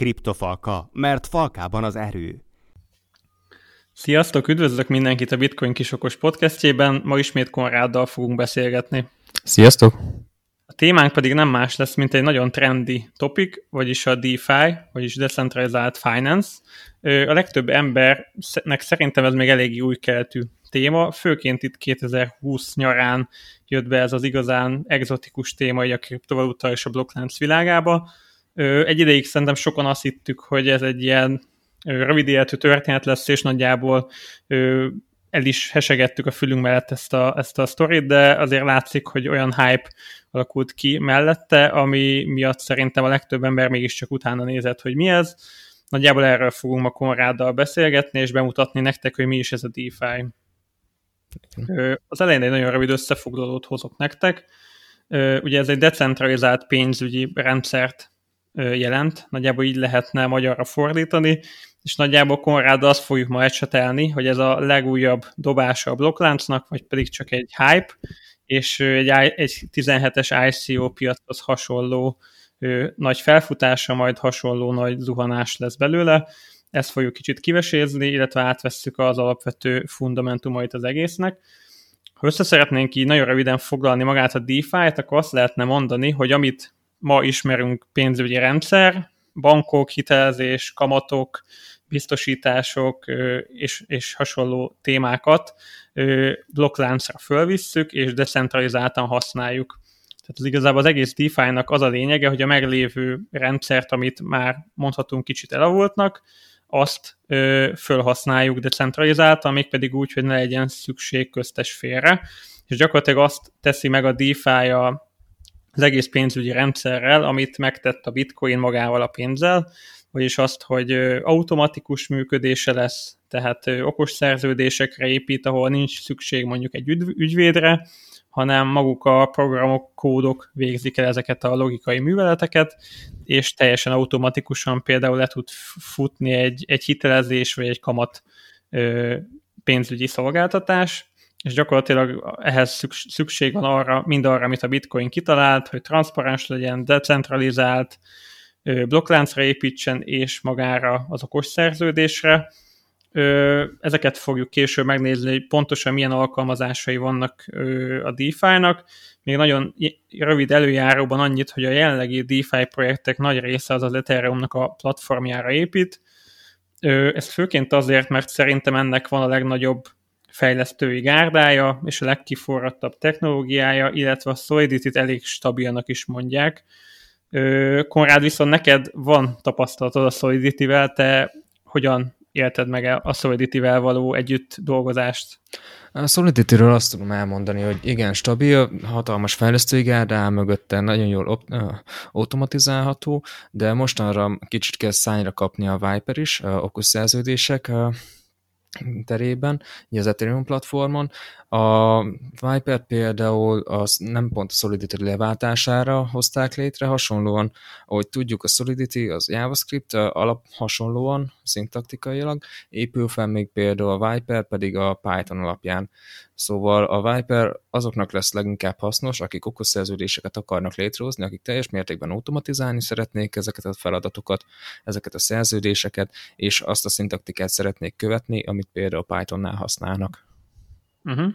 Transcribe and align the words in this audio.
Kriptofalka, 0.00 0.90
mert 0.92 1.26
falkában 1.26 1.84
az 1.84 1.96
erő. 1.96 2.42
Sziasztok, 3.92 4.48
üdvözlök 4.48 4.88
mindenkit 4.88 5.32
a 5.32 5.36
Bitcoin 5.36 5.72
kisokos 5.72 6.16
podcastjében, 6.16 7.00
ma 7.04 7.18
ismét 7.18 7.50
Konráddal 7.50 8.06
fogunk 8.06 8.36
beszélgetni. 8.36 9.08
Sziasztok! 9.44 9.98
A 10.66 10.72
témánk 10.72 11.12
pedig 11.12 11.34
nem 11.34 11.48
más 11.48 11.76
lesz, 11.76 11.94
mint 11.94 12.14
egy 12.14 12.22
nagyon 12.22 12.50
trendy 12.50 13.10
topik, 13.16 13.66
vagyis 13.70 14.06
a 14.06 14.14
DeFi, 14.14 14.74
vagyis 14.92 15.14
Decentralized 15.14 15.96
Finance. 15.96 16.48
A 17.00 17.32
legtöbb 17.32 17.68
embernek 17.68 18.80
szerintem 18.80 19.24
ez 19.24 19.34
még 19.34 19.48
eléggé 19.48 19.80
új 19.80 19.96
keletű 19.96 20.40
téma, 20.68 21.10
főként 21.10 21.62
itt 21.62 21.76
2020 21.76 22.74
nyarán 22.74 23.28
jött 23.66 23.86
be 23.86 24.00
ez 24.00 24.12
az 24.12 24.22
igazán 24.22 24.84
exotikus 24.86 25.54
téma 25.54 25.82
a 25.82 25.98
kriptovaluta 25.98 26.70
és 26.70 26.86
a 26.86 26.90
blokklánc 26.90 27.38
világába. 27.38 28.10
Egy 28.54 28.98
ideig 28.98 29.24
szerintem 29.24 29.54
sokan 29.54 29.86
azt 29.86 30.02
hittük, 30.02 30.40
hogy 30.40 30.68
ez 30.68 30.82
egy 30.82 31.02
ilyen 31.02 31.40
rövid 31.84 32.28
életű 32.28 32.56
történet 32.56 33.04
lesz, 33.04 33.28
és 33.28 33.42
nagyjából 33.42 34.10
el 35.30 35.44
is 35.44 35.70
hesegettük 35.70 36.26
a 36.26 36.30
fülünk 36.30 36.62
mellett 36.62 36.90
ezt 36.90 37.12
a, 37.12 37.34
ezt 37.36 37.58
a 37.58 37.66
sztorit, 37.66 38.06
de 38.06 38.34
azért 38.34 38.64
látszik, 38.64 39.06
hogy 39.06 39.28
olyan 39.28 39.54
hype 39.54 39.90
alakult 40.30 40.72
ki 40.72 40.98
mellette, 40.98 41.64
ami 41.64 42.24
miatt 42.24 42.58
szerintem 42.58 43.04
a 43.04 43.08
legtöbb 43.08 43.44
ember 43.44 43.68
mégiscsak 43.68 44.10
utána 44.10 44.44
nézett, 44.44 44.80
hogy 44.80 44.94
mi 44.94 45.08
ez. 45.08 45.34
Nagyjából 45.88 46.24
erről 46.24 46.50
fogunk 46.50 46.82
ma 46.82 46.90
Konráddal 46.90 47.52
beszélgetni, 47.52 48.20
és 48.20 48.32
bemutatni 48.32 48.80
nektek, 48.80 49.16
hogy 49.16 49.26
mi 49.26 49.36
is 49.36 49.52
ez 49.52 49.64
a 49.64 49.68
DeFi. 49.68 50.26
Az 52.08 52.20
elején 52.20 52.42
egy 52.42 52.50
nagyon 52.50 52.70
rövid 52.70 52.90
összefoglalót 52.90 53.66
hozok 53.66 53.96
nektek. 53.96 54.44
Ugye 55.42 55.58
ez 55.58 55.68
egy 55.68 55.78
decentralizált 55.78 56.66
pénzügyi 56.66 57.32
rendszert 57.34 58.12
jelent, 58.54 59.26
nagyjából 59.30 59.64
így 59.64 59.76
lehetne 59.76 60.26
magyarra 60.26 60.64
fordítani, 60.64 61.40
és 61.82 61.96
nagyjából 61.96 62.40
Konrád 62.40 62.82
azt 62.82 63.04
fogjuk 63.04 63.28
ma 63.28 63.44
ecsetelni, 63.44 64.08
hogy 64.08 64.26
ez 64.26 64.38
a 64.38 64.60
legújabb 64.60 65.24
dobása 65.34 65.90
a 65.90 65.94
blokkláncnak, 65.94 66.68
vagy 66.68 66.82
pedig 66.82 67.10
csak 67.10 67.32
egy 67.32 67.54
hype, 67.56 67.98
és 68.46 68.80
egy, 68.80 69.08
egy 69.08 69.64
17-es 69.72 70.52
ICO 70.68 70.88
piachoz 70.88 71.40
hasonló 71.40 72.18
nagy 72.96 73.20
felfutása, 73.20 73.94
majd 73.94 74.18
hasonló 74.18 74.72
nagy 74.72 74.98
zuhanás 74.98 75.56
lesz 75.56 75.76
belőle. 75.76 76.28
Ezt 76.70 76.90
fogjuk 76.90 77.12
kicsit 77.12 77.40
kivesézni, 77.40 78.06
illetve 78.06 78.40
átvesszük 78.40 78.98
az 78.98 79.18
alapvető 79.18 79.84
fundamentumait 79.86 80.74
az 80.74 80.84
egésznek. 80.84 81.38
Ha 82.14 82.26
össze 82.26 82.42
szeretnénk 82.42 82.94
így 82.94 83.06
nagyon 83.06 83.24
röviden 83.24 83.58
foglalni 83.58 84.02
magát 84.02 84.34
a 84.34 84.38
DeFi-t, 84.38 84.98
akkor 84.98 85.18
azt 85.18 85.32
lehetne 85.32 85.64
mondani, 85.64 86.10
hogy 86.10 86.32
amit 86.32 86.74
ma 87.00 87.22
ismerünk 87.22 87.86
pénzügyi 87.92 88.38
rendszer, 88.38 89.10
bankok, 89.34 89.90
hitelezés, 89.90 90.72
kamatok, 90.72 91.44
biztosítások 91.88 93.04
és, 93.46 93.84
és 93.86 94.14
hasonló 94.14 94.78
témákat 94.80 95.54
blokkláncra 96.46 97.18
fölvisszük, 97.18 97.92
és 97.92 98.14
decentralizáltan 98.14 99.06
használjuk. 99.06 99.80
Tehát 100.20 100.38
az 100.38 100.44
igazából 100.44 100.78
az 100.78 100.86
egész 100.86 101.14
DeFi-nak 101.14 101.70
az 101.70 101.80
a 101.80 101.88
lényege, 101.88 102.28
hogy 102.28 102.42
a 102.42 102.46
meglévő 102.46 103.20
rendszert, 103.30 103.92
amit 103.92 104.20
már 104.22 104.56
mondhatunk 104.74 105.24
kicsit 105.24 105.52
elavultnak, 105.52 106.22
azt 106.66 107.18
fölhasználjuk 107.76 108.58
decentralizáltan, 108.58 109.52
mégpedig 109.52 109.94
úgy, 109.94 110.12
hogy 110.12 110.24
ne 110.24 110.34
legyen 110.34 110.68
szükség 110.68 111.30
köztes 111.30 111.72
félre. 111.72 112.20
És 112.66 112.76
gyakorlatilag 112.76 113.22
azt 113.22 113.52
teszi 113.60 113.88
meg 113.88 114.04
a 114.04 114.12
DeFi 114.12 114.70
a, 114.70 115.09
az 115.72 115.82
egész 115.82 116.08
pénzügyi 116.08 116.52
rendszerrel, 116.52 117.24
amit 117.24 117.58
megtett 117.58 118.06
a 118.06 118.10
bitcoin 118.10 118.58
magával 118.58 119.02
a 119.02 119.06
pénzzel, 119.06 119.72
vagyis 120.10 120.38
azt, 120.38 120.62
hogy 120.62 120.92
automatikus 121.22 122.08
működése 122.08 122.72
lesz, 122.72 123.16
tehát 123.28 123.66
okos 123.66 124.10
szerződésekre 124.10 125.06
épít, 125.06 125.46
ahol 125.46 125.68
nincs 125.68 126.02
szükség 126.02 126.44
mondjuk 126.44 126.74
egy 126.74 126.88
ügyvédre, 127.16 127.86
hanem 128.28 128.66
maguk 128.66 129.04
a 129.04 129.26
programok, 129.26 129.94
kódok 129.94 130.50
végzik 130.54 130.96
el 130.96 131.06
ezeket 131.06 131.44
a 131.44 131.54
logikai 131.54 131.98
műveleteket, 131.98 132.76
és 133.24 133.54
teljesen 133.54 133.92
automatikusan 133.92 134.82
például 134.82 135.16
le 135.16 135.26
tud 135.26 135.48
futni 135.78 136.32
egy, 136.32 136.64
egy 136.66 136.84
hitelezés 136.84 137.54
vagy 137.54 137.68
egy 137.68 137.80
kamat 137.80 138.22
ö, 138.70 139.16
pénzügyi 139.64 140.06
szolgáltatás, 140.06 141.09
és 141.42 141.54
gyakorlatilag 141.54 142.36
ehhez 142.42 142.88
szükség 143.08 143.52
van 143.52 143.64
arra, 143.64 144.02
mind 144.06 144.24
arra, 144.24 144.44
amit 144.44 144.62
a 144.62 144.68
Bitcoin 144.68 145.08
kitalált, 145.08 145.68
hogy 145.68 145.80
transzparens 145.80 146.46
legyen, 146.46 146.84
decentralizált, 146.84 147.98
blokkláncra 148.62 149.42
építsen, 149.42 150.02
és 150.02 150.40
magára 150.40 151.06
az 151.08 151.22
okos 151.22 151.46
szerződésre. 151.46 152.52
Ezeket 153.80 154.18
fogjuk 154.18 154.50
később 154.50 154.84
megnézni, 154.84 155.30
hogy 155.30 155.46
pontosan 155.46 155.94
milyen 155.94 156.10
alkalmazásai 156.10 156.96
vannak 156.96 157.44
a 158.04 158.12
DeFi-nak. 158.12 158.84
Még 159.22 159.36
nagyon 159.36 159.74
rövid 160.18 160.50
előjáróban 160.50 161.20
annyit, 161.20 161.50
hogy 161.50 161.64
a 161.64 161.70
jelenlegi 161.70 162.22
DeFi 162.22 162.64
projektek 162.64 163.18
nagy 163.18 163.38
része 163.38 163.74
az 163.74 163.82
az 163.82 163.94
Ethereum-nak 163.94 164.54
a 164.54 164.68
platformjára 164.68 165.50
épít. 165.50 166.00
Ez 167.14 167.32
főként 167.32 167.72
azért, 167.72 168.08
mert 168.08 168.28
szerintem 168.28 168.74
ennek 168.74 169.08
van 169.08 169.22
a 169.22 169.28
legnagyobb 169.28 169.84
fejlesztői 170.40 171.00
gárdája, 171.00 171.80
és 171.84 172.00
a 172.00 172.04
legkiforrattabb 172.04 172.98
technológiája, 172.98 173.90
illetve 173.92 174.30
a 174.30 174.34
Solidity-t 174.34 174.96
elég 174.96 175.24
stabilnak 175.24 175.88
is 175.88 176.06
mondják. 176.06 176.64
Konrád, 177.88 178.22
viszont 178.22 178.50
neked 178.50 178.86
van 178.92 179.38
tapasztalatod 179.42 180.04
a 180.04 180.10
Solidity-vel, 180.10 180.88
te 180.88 181.32
hogyan 181.64 182.16
élted 182.32 182.68
meg 182.68 183.00
a 183.02 183.12
Solidity-vel 183.12 183.80
való 183.80 184.14
együtt 184.14 184.56
dolgozást? 184.58 185.40
A 185.92 186.06
Solidity-ről 186.06 186.72
azt 186.72 186.90
tudom 186.90 187.12
elmondani, 187.12 187.62
hogy 187.62 187.78
igen, 187.82 188.12
stabil, 188.12 188.70
hatalmas 188.84 189.34
fejlesztői 189.34 189.82
gárda 189.82 190.14
áll 190.14 190.30
mögötte, 190.30 190.80
nagyon 190.80 191.06
jól 191.06 191.28
op- 191.28 191.48
automatizálható, 192.12 193.24
de 193.50 193.72
mostanra 193.72 194.38
kicsit 194.48 194.76
kezd 194.76 194.98
szányra 194.98 195.32
kapni 195.32 195.68
a 195.68 195.78
Viper 195.92 196.18
is, 196.18 196.40
okos 196.42 196.86
szerződések 196.86 197.70
terében, 199.04 199.62
az 199.90 200.06
Ethereum 200.06 200.44
platformon. 200.44 201.10
A 201.48 202.02
Viper 202.40 202.86
például 202.86 203.60
az 203.60 203.96
nem 203.96 204.28
pont 204.28 204.50
a 204.50 204.54
Solidity 204.54 205.02
leváltására 205.02 206.08
hozták 206.08 206.54
létre, 206.54 206.86
hasonlóan, 206.86 207.52
ahogy 207.86 208.08
tudjuk, 208.08 208.42
a 208.42 208.48
Solidity 208.48 209.08
az 209.08 209.28
JavaScript 209.28 209.94
alap 209.94 210.44
hasonlóan, 210.50 211.32
szintaktikailag, 211.42 212.42
épül 212.68 213.08
fel 213.08 213.26
még 213.26 213.48
például 213.52 213.90
a 213.90 214.12
Viper 214.12 214.48
pedig 214.48 214.76
a 214.76 214.94
Python 214.94 215.38
alapján. 215.38 215.90
Szóval 216.40 216.84
a 216.84 217.14
Viper 217.14 217.56
azoknak 217.70 218.12
lesz 218.12 218.32
leginkább 218.32 218.78
hasznos, 218.78 219.20
akik 219.20 219.46
okosszerződéseket 219.46 220.36
akarnak 220.36 220.74
létrehozni, 220.74 221.24
akik 221.24 221.42
teljes 221.42 221.68
mértékben 221.68 222.10
automatizálni 222.10 222.82
szeretnék 222.82 223.36
ezeket 223.36 223.64
a 223.64 223.72
feladatokat, 223.72 224.44
ezeket 224.84 225.14
a 225.14 225.18
szerződéseket, 225.18 226.12
és 226.36 226.60
azt 226.60 226.84
a 226.84 226.88
szintaktikát 226.88 227.48
szeretnék 227.48 227.96
követni, 227.96 228.42
amit 228.42 228.68
például 228.72 229.04
Pythonnál 229.04 229.54
használnak. 229.54 230.26
Uh-huh. 231.04 231.32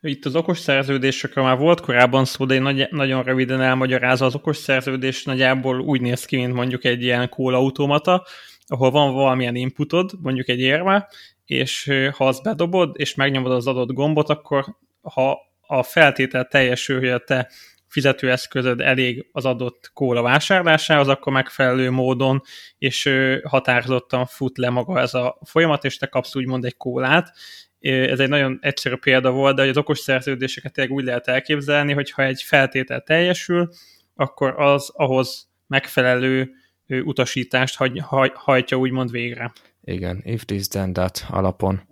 Itt 0.00 0.24
az 0.24 0.36
okos 0.36 0.58
szerződésekről 0.58 1.44
már 1.44 1.58
volt 1.58 1.80
korábban 1.80 2.24
szó, 2.24 2.44
de 2.44 2.54
én 2.54 2.62
nagy, 2.62 2.88
nagyon 2.90 3.22
röviden 3.22 3.60
elmagyarázva 3.60 4.26
az 4.26 4.34
okos 4.34 4.56
szerződés 4.56 5.24
nagyjából 5.24 5.80
úgy 5.80 6.00
néz 6.00 6.24
ki, 6.24 6.36
mint 6.36 6.52
mondjuk 6.52 6.84
egy 6.84 7.02
ilyen 7.02 7.30
automata, 7.34 8.26
ahol 8.66 8.90
van 8.90 9.14
valamilyen 9.14 9.54
inputod, 9.54 10.12
mondjuk 10.22 10.48
egy 10.48 10.60
érve, 10.60 11.08
és 11.48 11.90
ha 12.12 12.26
azt 12.26 12.42
bedobod, 12.42 12.94
és 12.98 13.14
megnyomod 13.14 13.52
az 13.52 13.66
adott 13.66 13.92
gombot, 13.92 14.28
akkor 14.28 14.64
ha 15.00 15.38
a 15.60 15.82
feltétel 15.82 16.44
teljesül, 16.46 16.98
hogy 16.98 17.08
a 17.08 17.18
te 17.18 17.50
fizetőeszközöd 17.86 18.80
elég 18.80 19.28
az 19.32 19.44
adott 19.44 19.90
kóla 19.94 20.22
vásárlásához, 20.22 21.08
akkor 21.08 21.32
megfelelő 21.32 21.90
módon 21.90 22.42
és 22.78 23.10
határozottan 23.42 24.26
fut 24.26 24.58
le 24.58 24.70
maga 24.70 25.00
ez 25.00 25.14
a 25.14 25.38
folyamat, 25.44 25.84
és 25.84 25.96
te 25.96 26.06
kapsz 26.06 26.36
úgymond 26.36 26.64
egy 26.64 26.76
kólát, 26.76 27.32
ez 27.80 28.20
egy 28.20 28.28
nagyon 28.28 28.58
egyszerű 28.60 28.94
példa 28.94 29.30
volt, 29.30 29.54
de 29.54 29.60
hogy 29.60 29.70
az 29.70 29.76
okos 29.76 29.98
szerződéseket 29.98 30.72
tényleg 30.72 30.94
úgy 30.94 31.04
lehet 31.04 31.28
elképzelni, 31.28 31.92
hogy 31.92 32.10
ha 32.10 32.22
egy 32.22 32.42
feltétel 32.42 33.00
teljesül, 33.00 33.68
akkor 34.14 34.54
az 34.60 34.90
ahhoz 34.94 35.48
megfelelő 35.66 36.50
utasítást 36.86 37.76
hagy, 37.76 38.00
haj, 38.04 38.32
hajtja 38.34 38.76
úgymond 38.76 39.10
végre. 39.10 39.52
Igen, 39.88 40.20
if 40.24 40.44
this 40.44 40.68
then 40.68 40.92
that 40.92 41.26
alapon 41.30 41.86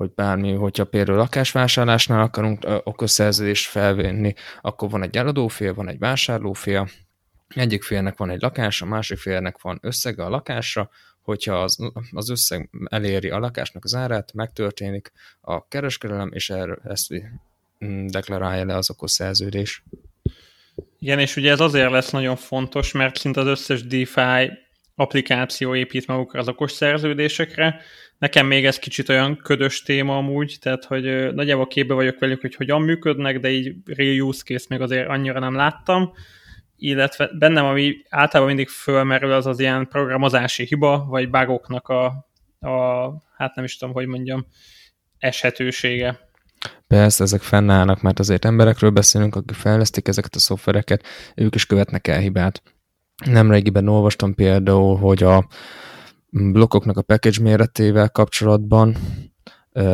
hogy 0.00 0.12
bármi, 0.14 0.52
hogyha 0.52 0.84
például 0.84 1.18
lakásvásárlásnál 1.18 2.20
akarunk 2.20 2.66
okos 2.84 3.10
szerződést 3.10 3.66
felvenni, 3.66 4.34
akkor 4.60 4.90
van 4.90 5.02
egy 5.02 5.16
eladófél, 5.16 5.74
van 5.74 5.88
egy 5.88 5.98
vásárlófél, 5.98 6.88
egyik 7.48 7.82
félnek 7.82 8.16
van 8.16 8.30
egy 8.30 8.40
lakás, 8.40 8.82
a 8.82 8.86
másik 8.86 9.18
félnek 9.18 9.60
van 9.60 9.78
összege 9.82 10.24
a 10.24 10.28
lakásra, 10.28 10.90
hogyha 11.22 11.62
az, 11.62 11.78
az 12.10 12.30
összeg 12.30 12.70
eléri 12.84 13.30
a 13.30 13.38
lakásnak 13.38 13.84
az 13.84 13.94
árát, 13.94 14.32
megtörténik 14.32 15.12
a 15.40 15.68
kereskedelem, 15.68 16.30
és 16.32 16.50
erről 16.50 16.80
ezt 16.84 17.12
mm, 17.84 18.06
deklarálja 18.06 18.64
le 18.64 18.76
az 18.76 18.90
okos 18.90 19.10
szerződés. 19.10 19.84
Igen, 20.98 21.18
és 21.18 21.36
ugye 21.36 21.50
ez 21.50 21.60
azért 21.60 21.90
lesz 21.90 22.10
nagyon 22.10 22.36
fontos, 22.36 22.92
mert 22.92 23.18
szinte 23.18 23.40
az 23.40 23.46
összes 23.46 23.86
DeFi 23.86 24.50
applikáció 25.00 25.74
épít 25.74 26.06
magukra 26.06 26.40
az 26.40 26.48
okos 26.48 26.72
szerződésekre. 26.72 27.80
Nekem 28.18 28.46
még 28.46 28.66
ez 28.66 28.78
kicsit 28.78 29.08
olyan 29.08 29.36
ködös 29.42 29.82
téma 29.82 30.16
amúgy, 30.16 30.56
tehát 30.60 30.84
hogy 30.84 31.34
nagyjából 31.34 31.66
képbe 31.66 31.94
vagyok 31.94 32.18
velük, 32.18 32.40
hogy 32.40 32.54
hogyan 32.54 32.82
működnek, 32.82 33.38
de 33.38 33.50
így 33.50 33.74
real 33.84 34.20
use 34.20 34.42
case 34.42 34.66
még 34.68 34.80
azért 34.80 35.08
annyira 35.08 35.38
nem 35.38 35.54
láttam 35.54 36.12
illetve 36.80 37.30
bennem, 37.38 37.64
ami 37.64 37.96
általában 38.08 38.54
mindig 38.54 38.68
fölmerül, 38.68 39.32
az 39.32 39.46
az 39.46 39.60
ilyen 39.60 39.88
programozási 39.88 40.64
hiba, 40.64 41.06
vagy 41.08 41.30
bugoknak 41.30 41.88
a, 41.88 42.04
a 42.60 43.10
hát 43.36 43.54
nem 43.54 43.64
is 43.64 43.76
tudom, 43.76 43.94
hogy 43.94 44.06
mondjam, 44.06 44.46
eshetősége. 45.18 46.28
Persze, 46.86 47.22
ezek 47.24 47.40
fennállnak, 47.40 48.02
mert 48.02 48.18
azért 48.18 48.44
emberekről 48.44 48.90
beszélünk, 48.90 49.34
akik 49.34 49.56
fejlesztik 49.56 50.08
ezeket 50.08 50.34
a 50.34 50.38
szoftvereket, 50.38 51.04
ők 51.34 51.54
is 51.54 51.66
követnek 51.66 52.08
el 52.08 52.20
hibát. 52.20 52.62
Nemrégiben 53.24 53.88
olvastam 53.88 54.34
például, 54.34 54.96
hogy 54.96 55.22
a 55.22 55.46
blokkoknak 56.30 56.96
a 56.96 57.02
package 57.02 57.42
méretével 57.42 58.10
kapcsolatban 58.10 58.96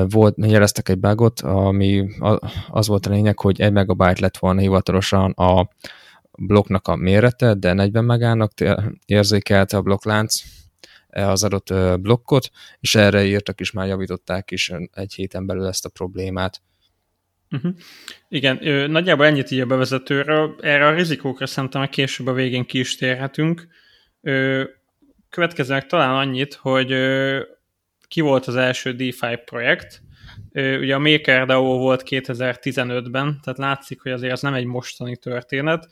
volt, 0.08 0.34
jeleztek 0.37 0.88
egy 0.88 0.99
bugot, 0.99 1.40
ami 1.40 2.08
az 2.69 2.87
volt 2.87 3.06
a 3.06 3.11
lényeg, 3.11 3.38
hogy 3.38 3.61
egy 3.61 3.73
megabyte 3.73 4.20
lett 4.20 4.37
volna 4.37 4.61
hivatalosan 4.61 5.31
a 5.31 5.69
blokknak 6.38 6.88
a 6.88 6.96
mérete, 6.96 7.55
de 7.55 7.73
40 7.73 8.05
megának 8.05 8.52
érzékelte 9.06 9.76
a 9.76 9.82
blokklánc 9.82 10.43
az 11.08 11.44
adott 11.44 12.00
blokkot, 12.00 12.50
és 12.81 12.94
erre 12.94 13.25
írtak 13.25 13.61
is, 13.61 13.70
már 13.70 13.87
javították 13.87 14.50
is 14.50 14.73
egy 14.93 15.14
héten 15.14 15.46
belül 15.46 15.67
ezt 15.67 15.84
a 15.84 15.88
problémát. 15.88 16.62
Uh-huh. 17.50 17.72
Igen, 18.28 18.66
ö, 18.66 18.87
nagyjából 18.87 19.26
ennyit 19.26 19.50
így 19.50 19.60
a 19.60 19.66
bevezetőről. 19.66 20.56
Erre 20.60 20.87
a 20.87 20.94
rizikókra 20.94 21.46
szerintem 21.46 21.82
a 21.82 21.87
később 21.87 22.26
a 22.26 22.32
végén 22.32 22.64
ki 22.64 22.78
is 22.78 22.96
térhetünk. 22.96 23.66
Ö, 24.20 24.64
következőnek 25.31 25.87
talán 25.87 26.14
annyit, 26.14 26.54
hogy 26.54 26.93
ö, 26.93 27.40
ki 28.08 28.20
volt 28.20 28.46
az 28.46 28.56
első 28.56 28.93
DeFi 28.93 29.37
projekt. 29.44 30.02
Ö, 30.52 30.78
ugye 30.78 30.94
a 30.94 30.98
MakerDAO 30.98 31.78
volt 31.78 32.02
2015-ben, 32.06 33.38
tehát 33.43 33.58
látszik, 33.58 34.00
hogy 34.02 34.12
azért 34.12 34.32
ez 34.32 34.42
nem 34.42 34.54
egy 34.54 34.64
mostani 34.64 35.16
történet, 35.16 35.88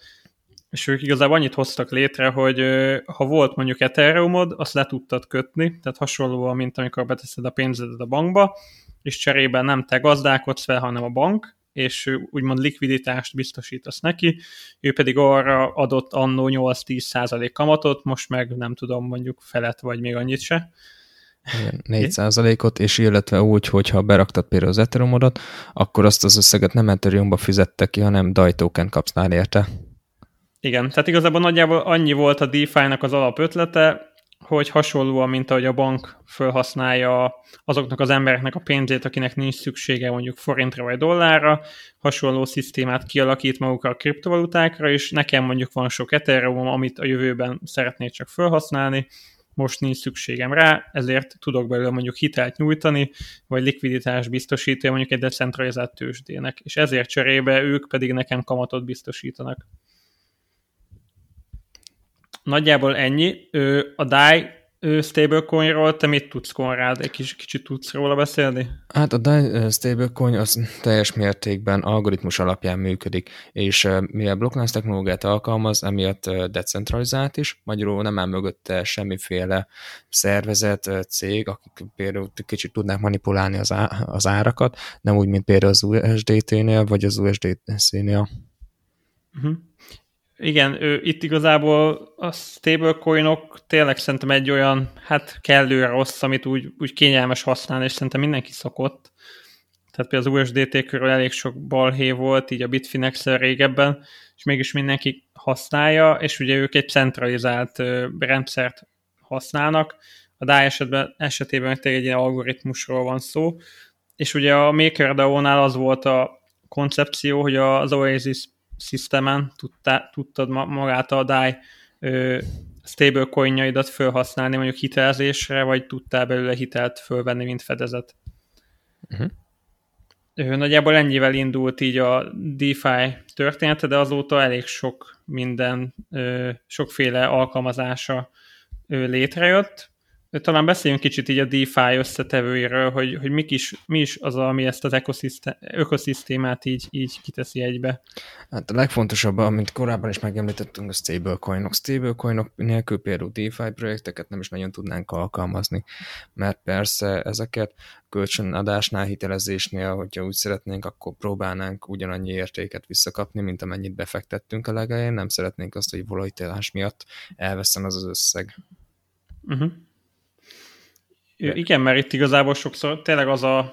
és 0.74 0.86
ők 0.86 1.02
igazából 1.02 1.36
annyit 1.36 1.54
hoztak 1.54 1.90
létre, 1.90 2.28
hogy 2.28 2.58
ha 3.06 3.24
volt 3.24 3.56
mondjuk 3.56 3.80
Ethereumod, 3.80 4.54
azt 4.56 4.74
le 4.74 4.84
tudtad 4.84 5.26
kötni, 5.26 5.78
tehát 5.82 5.98
hasonlóan, 5.98 6.56
mint 6.56 6.78
amikor 6.78 7.06
beteszed 7.06 7.44
a 7.44 7.50
pénzedet 7.50 8.00
a 8.00 8.06
bankba, 8.06 8.56
és 9.04 9.18
cserében 9.18 9.64
nem 9.64 9.84
te 9.84 9.98
gazdálkodsz 9.98 10.64
fel, 10.64 10.78
hanem 10.78 11.02
a 11.02 11.08
bank, 11.08 11.56
és 11.72 12.16
úgymond 12.30 12.58
likviditást 12.58 13.34
biztosítasz 13.34 14.00
neki, 14.00 14.40
ő 14.80 14.92
pedig 14.92 15.16
arra 15.18 15.72
adott 15.72 16.12
annó 16.12 16.48
8-10% 16.50 17.50
kamatot, 17.52 18.04
most 18.04 18.28
meg 18.28 18.56
nem 18.56 18.74
tudom, 18.74 19.06
mondjuk 19.06 19.40
felet, 19.42 19.80
vagy 19.80 20.00
még 20.00 20.16
annyit 20.16 20.40
se. 20.40 20.70
Igen, 21.60 21.80
4 22.34 22.56
ot 22.62 22.78
és 22.78 22.98
illetve 22.98 23.42
úgy, 23.42 23.66
hogyha 23.66 24.02
beraktad 24.02 24.44
például 24.48 24.70
az 24.70 24.78
Ethereumodat, 24.78 25.38
akkor 25.72 26.04
azt 26.04 26.24
az 26.24 26.36
összeget 26.36 26.72
nem 26.72 26.88
Ethereumba 26.88 27.36
fizette 27.36 27.86
ki, 27.86 28.00
hanem 28.00 28.32
DAI 28.32 28.52
token 28.52 28.88
kapsznál 28.88 29.32
érte. 29.32 29.68
Igen, 30.60 30.88
tehát 30.88 31.08
igazából 31.08 31.40
nagyjából 31.40 31.78
annyi 31.78 32.12
volt 32.12 32.40
a 32.40 32.46
DeFi-nak 32.46 33.02
az 33.02 33.12
alapötlete, 33.12 34.13
hogy 34.46 34.68
hasonlóan, 34.68 35.28
mint 35.28 35.50
ahogy 35.50 35.64
a 35.64 35.72
bank 35.72 36.16
felhasználja 36.24 37.34
azoknak 37.64 38.00
az 38.00 38.10
embereknek 38.10 38.54
a 38.54 38.60
pénzét, 38.60 39.04
akinek 39.04 39.36
nincs 39.36 39.54
szüksége 39.54 40.10
mondjuk 40.10 40.36
forintra 40.36 40.84
vagy 40.84 40.98
dollárra, 40.98 41.60
hasonló 41.98 42.44
szisztémát 42.44 43.06
kialakít 43.06 43.58
magukra 43.58 43.90
a 43.90 43.94
kriptovalutákra, 43.94 44.90
és 44.90 45.10
nekem 45.10 45.44
mondjuk 45.44 45.72
van 45.72 45.88
sok 45.88 46.12
Ethereum, 46.12 46.66
amit 46.66 46.98
a 46.98 47.04
jövőben 47.04 47.60
szeretnék 47.64 48.10
csak 48.10 48.28
felhasználni, 48.28 49.06
most 49.54 49.80
nincs 49.80 49.96
szükségem 49.96 50.52
rá, 50.52 50.88
ezért 50.92 51.38
tudok 51.38 51.68
belőle 51.68 51.90
mondjuk 51.90 52.16
hitelt 52.16 52.56
nyújtani, 52.56 53.10
vagy 53.46 53.62
likviditás 53.62 54.28
biztosítani 54.28 54.88
mondjuk 54.94 55.12
egy 55.12 55.18
decentralizált 55.18 55.94
tőzsdének, 55.94 56.60
és 56.60 56.76
ezért 56.76 57.08
cserébe 57.08 57.62
ők 57.62 57.88
pedig 57.88 58.12
nekem 58.12 58.42
kamatot 58.42 58.84
biztosítanak. 58.84 59.66
Nagyjából 62.44 62.96
ennyi. 62.96 63.34
A 63.96 64.04
DAI 64.04 64.46
stablecoinról 65.02 65.96
te 65.96 66.06
mit 66.06 66.28
tudsz, 66.28 66.50
Konrád? 66.50 67.00
Egy 67.00 67.10
kis, 67.10 67.36
kicsit 67.36 67.64
tudsz 67.64 67.92
róla 67.92 68.14
beszélni? 68.14 68.68
Hát 68.94 69.12
a 69.12 69.18
DAI 69.18 69.70
stablecoin 69.70 70.34
az 70.34 70.78
teljes 70.82 71.12
mértékben 71.12 71.80
algoritmus 71.80 72.38
alapján 72.38 72.78
működik, 72.78 73.30
és 73.52 73.88
mivel 74.06 74.34
blokklánc 74.34 74.70
technológiát 74.70 75.24
alkalmaz, 75.24 75.84
emiatt 75.84 76.30
decentralizált 76.30 77.36
is, 77.36 77.60
magyarul 77.64 78.02
nem 78.02 78.18
áll 78.18 78.26
mögötte 78.26 78.84
semmiféle 78.84 79.66
szervezet, 80.08 80.90
cég, 81.08 81.48
akik 81.48 81.86
például 81.96 82.32
kicsit 82.46 82.72
tudnák 82.72 83.00
manipulálni 83.00 83.58
az, 83.58 83.72
á, 83.72 84.02
az 84.06 84.26
árakat, 84.26 84.76
nem 85.00 85.16
úgy, 85.16 85.28
mint 85.28 85.44
például 85.44 85.72
az 85.72 85.82
USDT-nél, 85.82 86.84
vagy 86.84 87.04
az 87.04 87.18
USDC-nél. 87.18 88.28
Uh-huh. 89.36 89.56
Igen, 90.36 90.82
ő, 90.82 91.00
itt 91.02 91.22
igazából 91.22 92.12
a 92.16 92.32
stablecoinok 92.32 93.58
tényleg 93.66 93.96
szerintem 93.96 94.30
egy 94.30 94.50
olyan, 94.50 94.90
hát 95.06 95.38
kellő 95.40 95.84
rossz, 95.84 96.22
amit 96.22 96.46
úgy, 96.46 96.72
úgy 96.78 96.92
kényelmes 96.92 97.42
használni, 97.42 97.84
és 97.84 97.92
szerintem 97.92 98.20
mindenki 98.20 98.52
szokott. 98.52 99.12
Tehát 99.90 100.10
például 100.10 100.36
az 100.36 100.50
USDT 100.50 100.84
körül 100.84 101.08
elég 101.08 101.32
sok 101.32 101.66
balhé 101.66 102.10
volt, 102.10 102.50
így 102.50 102.62
a 102.62 102.68
bitfinex 102.68 103.24
régebben, 103.24 104.04
és 104.36 104.42
mégis 104.42 104.72
mindenki 104.72 105.28
használja, 105.32 106.14
és 106.20 106.40
ugye 106.40 106.54
ők 106.54 106.74
egy 106.74 106.88
centralizált 106.88 107.78
ö, 107.78 108.06
rendszert 108.18 108.86
használnak. 109.20 109.96
A 110.38 110.44
DAI 110.44 110.64
esetben, 110.64 111.14
esetében 111.18 111.68
meg 111.68 111.94
egy 111.94 112.02
ilyen 112.02 112.18
algoritmusról 112.18 113.04
van 113.04 113.18
szó, 113.18 113.56
és 114.16 114.34
ugye 114.34 114.54
a 114.54 114.72
MakerDAO-nál 114.72 115.62
az 115.62 115.74
volt 115.74 116.04
a 116.04 116.30
koncepció, 116.68 117.40
hogy 117.40 117.56
az 117.56 117.92
Oasis 117.92 118.48
szisztemen 118.76 119.52
tudtá, 119.56 120.10
tudtad 120.12 120.48
magát 120.48 121.12
a 121.12 121.24
DAI 121.24 121.56
stablecoinjaidat 122.84 123.88
felhasználni 123.88 124.56
mondjuk 124.56 124.76
hitelezésre, 124.76 125.62
vagy 125.62 125.86
tudtál 125.86 126.26
belőle 126.26 126.54
hitelt 126.54 126.98
fölvenni, 126.98 127.44
mint 127.44 127.62
fedezet. 127.62 128.14
Uh-huh. 129.10 129.30
Nagyjából 130.34 130.94
ennyivel 130.94 131.34
indult 131.34 131.80
így 131.80 131.98
a 131.98 132.32
DeFi 132.34 133.16
története, 133.34 133.86
de 133.86 133.98
azóta 133.98 134.42
elég 134.42 134.64
sok 134.66 135.20
minden, 135.24 135.94
sokféle 136.66 137.26
alkalmazása 137.26 138.30
létrejött 138.86 139.92
talán 140.40 140.64
beszéljünk 140.64 141.02
kicsit 141.02 141.28
így 141.28 141.38
a 141.38 141.44
DeFi 141.44 141.96
összetevőiről, 141.96 142.90
hogy, 142.90 143.16
hogy 143.20 143.30
mik 143.30 143.50
is, 143.50 143.74
mi 143.86 144.00
is 144.00 144.18
az, 144.20 144.36
ami 144.36 144.64
ezt 144.66 144.84
az 144.84 145.02
ökoszisztémát 145.60 146.64
így, 146.64 146.86
így 146.90 147.20
kiteszi 147.20 147.62
egybe. 147.62 148.02
Hát 148.50 148.70
a 148.70 148.74
legfontosabb, 148.74 149.38
amit 149.38 149.72
korábban 149.72 150.10
is 150.10 150.18
megemlítettünk, 150.18 150.88
a 150.88 150.92
stablecoinok. 150.92 151.74
Stablecoinok 151.74 152.50
nélkül 152.56 152.98
például 152.98 153.30
DeFi 153.32 153.70
projekteket 153.74 154.28
nem 154.28 154.40
is 154.40 154.48
nagyon 154.48 154.72
tudnánk 154.72 155.10
alkalmazni, 155.10 155.84
mert 156.32 156.60
persze 156.64 157.22
ezeket 157.22 157.74
kölcsönadásnál, 158.08 159.04
hitelezésnél, 159.04 159.94
hogyha 159.94 160.24
úgy 160.24 160.32
szeretnénk, 160.32 160.84
akkor 160.84 161.12
próbálnánk 161.18 161.88
ugyanannyi 161.88 162.30
értéket 162.30 162.86
visszakapni, 162.86 163.40
mint 163.40 163.62
amennyit 163.62 163.94
befektettünk 163.94 164.66
a 164.66 164.72
legelején. 164.72 165.12
Nem 165.12 165.28
szeretnénk 165.28 165.74
azt, 165.74 165.90
hogy 165.90 166.06
volatilitás 166.06 166.70
miatt 166.70 167.04
elveszem 167.36 167.84
az 167.84 167.96
az 167.96 168.04
összeg. 168.04 168.54
Uh-huh. 169.42 169.72
Igen, 171.52 171.80
mert 171.80 171.98
itt 171.98 172.12
igazából 172.12 172.54
sokszor 172.54 173.02
tényleg 173.02 173.28
az 173.28 173.42
a 173.42 173.72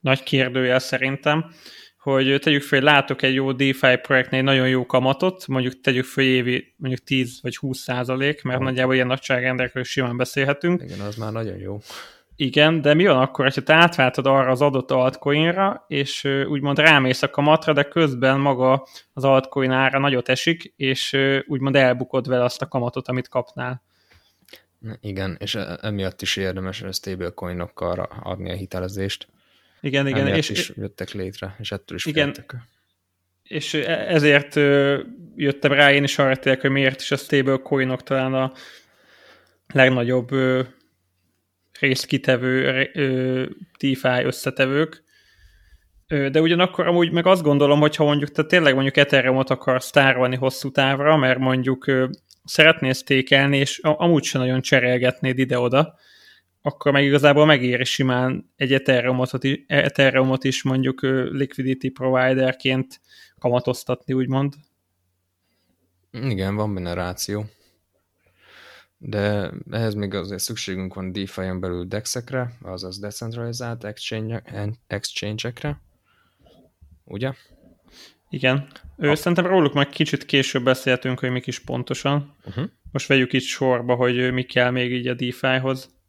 nagy 0.00 0.22
kérdőjel 0.22 0.78
szerintem, 0.78 1.50
hogy 1.98 2.38
tegyük 2.40 2.62
fel, 2.62 2.78
hogy 2.78 2.88
látok 2.88 3.22
egy 3.22 3.34
jó 3.34 3.52
DeFi 3.52 3.96
projektnél 4.02 4.42
nagyon 4.42 4.68
jó 4.68 4.86
kamatot, 4.86 5.46
mondjuk 5.46 5.80
tegyük 5.80 6.04
fel 6.04 6.24
évi 6.24 6.74
mondjuk 6.76 7.04
10 7.04 7.38
vagy 7.42 7.56
20 7.56 7.78
százalék, 7.78 8.42
mert 8.42 8.58
oh. 8.58 8.64
nagyjából 8.64 8.94
ilyen 8.94 9.06
nagyságrendekről 9.06 9.84
simán 9.84 10.16
beszélhetünk. 10.16 10.82
Igen, 10.82 11.00
az 11.00 11.16
már 11.16 11.32
nagyon 11.32 11.58
jó. 11.58 11.78
Igen, 12.36 12.80
de 12.80 12.94
mi 12.94 13.06
van 13.06 13.18
akkor, 13.18 13.44
hogyha 13.44 13.62
te 13.62 13.74
átváltod 13.74 14.26
arra 14.26 14.50
az 14.50 14.60
adott 14.60 14.90
altcoinra, 14.90 15.84
és 15.88 16.24
úgymond 16.48 16.78
rámész 16.78 17.22
a 17.22 17.30
kamatra, 17.30 17.72
de 17.72 17.82
közben 17.82 18.40
maga 18.40 18.86
az 19.12 19.24
altcoin 19.24 19.70
ára 19.70 19.98
nagyot 19.98 20.28
esik, 20.28 20.72
és 20.76 21.18
úgymond 21.46 21.76
elbukod 21.76 22.28
vele 22.28 22.44
azt 22.44 22.62
a 22.62 22.68
kamatot, 22.68 23.08
amit 23.08 23.28
kapnál. 23.28 23.82
Igen, 25.00 25.36
és 25.40 25.54
e, 25.54 25.78
emiatt 25.82 26.22
is 26.22 26.36
érdemes 26.36 26.82
a 26.82 26.92
stablecoinokkal 26.92 28.08
adni 28.22 28.50
a 28.50 28.54
hitelezést. 28.54 29.26
Igen, 29.80 30.06
igen. 30.06 30.20
Emiatt 30.20 30.36
és 30.36 30.50
is 30.50 30.72
jöttek 30.76 31.10
létre, 31.10 31.56
és 31.58 31.72
ettől 31.72 31.96
is 31.96 32.06
igen, 32.06 32.24
féltek. 32.24 32.56
És 33.42 33.74
e, 33.74 34.06
ezért 34.08 34.54
jöttem 35.36 35.72
rá 35.72 35.92
én 35.92 36.04
is 36.04 36.18
arra 36.18 36.36
tényleg, 36.36 36.60
hogy 36.60 36.70
miért 36.70 37.00
is 37.00 37.10
a 37.10 37.16
stablecoinok 37.16 38.02
talán 38.02 38.34
a 38.34 38.52
legnagyobb 39.72 40.30
részkitevő 41.80 42.90
DeFi 43.78 44.24
összetevők. 44.24 45.02
De 46.06 46.40
ugyanakkor 46.40 46.86
amúgy 46.86 47.12
meg 47.12 47.26
azt 47.26 47.42
gondolom, 47.42 47.80
hogy 47.80 47.96
ha 47.96 48.04
mondjuk 48.04 48.30
te 48.30 48.44
tényleg 48.44 48.74
mondjuk 48.74 48.96
Ethereum-ot 48.96 49.50
akarsz 49.50 49.90
tárolni 49.90 50.36
hosszú 50.36 50.70
távra, 50.70 51.16
mert 51.16 51.38
mondjuk 51.38 51.84
szeretnél 52.44 52.92
sztékelni, 52.92 53.56
és 53.56 53.78
amúgy 53.78 54.22
sem 54.22 54.40
nagyon 54.40 54.60
cserélgetnéd 54.60 55.38
ide-oda, 55.38 55.94
akkor 56.62 56.92
meg 56.92 57.04
igazából 57.04 57.46
megéri 57.46 57.84
simán 57.84 58.52
egy 58.56 58.72
Ethereumot, 58.72 59.30
Ethereumot 59.66 60.44
is 60.44 60.62
mondjuk 60.62 61.02
liquidity 61.30 61.88
providerként 61.88 63.00
kamatoztatni, 63.38 64.14
úgymond. 64.14 64.54
Igen, 66.10 66.54
van 66.54 66.74
benne 66.74 66.94
ráció. 66.94 67.44
De 68.98 69.52
ehhez 69.70 69.94
még 69.94 70.14
azért 70.14 70.42
szükségünk 70.42 70.94
van 70.94 71.12
DeFi-on 71.12 71.60
belül 71.60 71.84
DEX-ekre, 71.84 72.52
azaz 72.62 72.98
decentralizált 72.98 73.84
exchange-ekre. 74.86 75.80
Ugye? 77.04 77.32
Igen. 78.32 78.66
Ő, 78.98 79.08
ah. 79.08 79.14
Szerintem 79.16 79.46
róluk 79.46 79.72
meg 79.72 79.88
kicsit 79.88 80.24
később 80.24 80.62
beszéltünk, 80.64 81.18
hogy 81.18 81.30
mik 81.30 81.46
is 81.46 81.58
pontosan. 81.58 82.34
Uh-huh. 82.44 82.64
Most 82.92 83.06
vegyük 83.06 83.32
itt 83.32 83.42
sorba, 83.42 83.94
hogy 83.94 84.32
mi 84.32 84.42
kell 84.42 84.70
még 84.70 84.92
így 84.92 85.06
a 85.06 85.14
DeFi-hoz. 85.14 86.00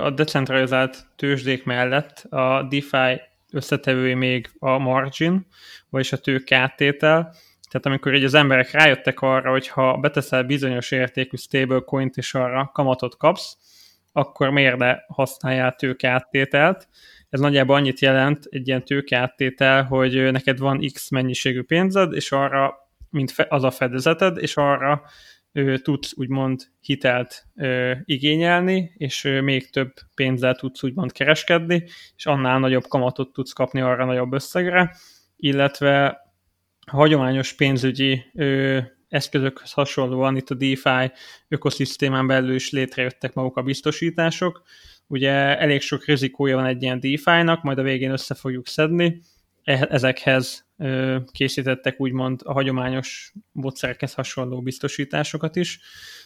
A 0.00 0.10
decentralizált 0.10 1.06
tőzsdék 1.16 1.64
mellett 1.64 2.26
a 2.30 2.66
DeFi 2.70 3.20
összetevői 3.52 4.14
még 4.14 4.50
a 4.58 4.78
margin, 4.78 5.46
vagyis 5.90 6.12
a 6.12 6.18
tőke 6.18 6.56
áttétel, 6.56 7.34
tehát 7.70 7.86
amikor 7.86 8.14
így 8.14 8.24
az 8.24 8.34
emberek 8.34 8.70
rájöttek 8.70 9.20
arra, 9.20 9.50
hogy 9.50 9.68
ha 9.68 9.96
beteszel 9.96 10.42
bizonyos 10.42 10.90
értékű 10.90 11.36
stablecoint 11.36 12.16
és 12.16 12.34
arra 12.34 12.70
kamatot 12.74 13.16
kapsz, 13.16 13.56
akkor 14.12 14.50
miért 14.50 14.76
ne 14.76 14.96
használjál 15.06 15.74
tőkeáttételt. 15.74 16.88
Ez 17.32 17.40
nagyjából 17.40 17.76
annyit 17.76 18.00
jelent 18.00 18.44
egy 18.50 18.68
ilyen 18.68 18.84
tőkeáttétel, 18.84 19.82
hogy 19.84 20.32
neked 20.32 20.58
van 20.58 20.80
X 20.92 21.10
mennyiségű 21.10 21.62
pénzed, 21.62 22.12
és 22.12 22.32
arra, 22.32 22.74
mint 23.10 23.34
az 23.48 23.64
a 23.64 23.70
fedezeted, 23.70 24.36
és 24.38 24.56
arra 24.56 25.02
ő, 25.52 25.78
tudsz 25.78 26.12
úgymond 26.16 26.62
hitelt 26.80 27.44
ö, 27.56 27.92
igényelni, 28.04 28.92
és 28.96 29.24
ö, 29.24 29.40
még 29.40 29.70
több 29.70 29.92
pénzzel 30.14 30.54
tudsz 30.54 30.82
úgymond 30.82 31.12
kereskedni, 31.12 31.84
és 32.16 32.26
annál 32.26 32.58
nagyobb 32.58 32.86
kamatot 32.88 33.32
tudsz 33.32 33.52
kapni 33.52 33.80
arra 33.80 34.04
nagyobb 34.04 34.32
összegre, 34.32 34.96
illetve 35.36 36.20
hagyományos 36.86 37.52
pénzügyi 37.52 38.24
ö, 38.34 38.78
eszközökhöz 39.08 39.72
hasonlóan 39.72 40.36
itt 40.36 40.50
a 40.50 40.54
DeFi 40.54 41.12
ökoszisztémán 41.48 42.26
belül 42.26 42.54
is 42.54 42.70
létrejöttek 42.70 43.34
maguk 43.34 43.56
a 43.56 43.62
biztosítások. 43.62 44.62
Ugye 45.12 45.58
elég 45.58 45.80
sok 45.80 46.04
rizikója 46.04 46.56
van 46.56 46.66
egy 46.66 46.82
ilyen 46.82 47.00
DeFi-nak, 47.00 47.62
majd 47.62 47.78
a 47.78 47.82
végén 47.82 48.10
össze 48.10 48.34
fogjuk 48.34 48.66
szedni. 48.66 49.20
E, 49.64 49.86
ezekhez 49.90 50.66
készítettek 51.32 52.00
úgymond 52.00 52.40
a 52.44 52.52
hagyományos 52.52 53.32
módszerekhez 53.52 54.14
hasonló 54.14 54.62
biztosításokat 54.62 55.56
is, 55.56 55.80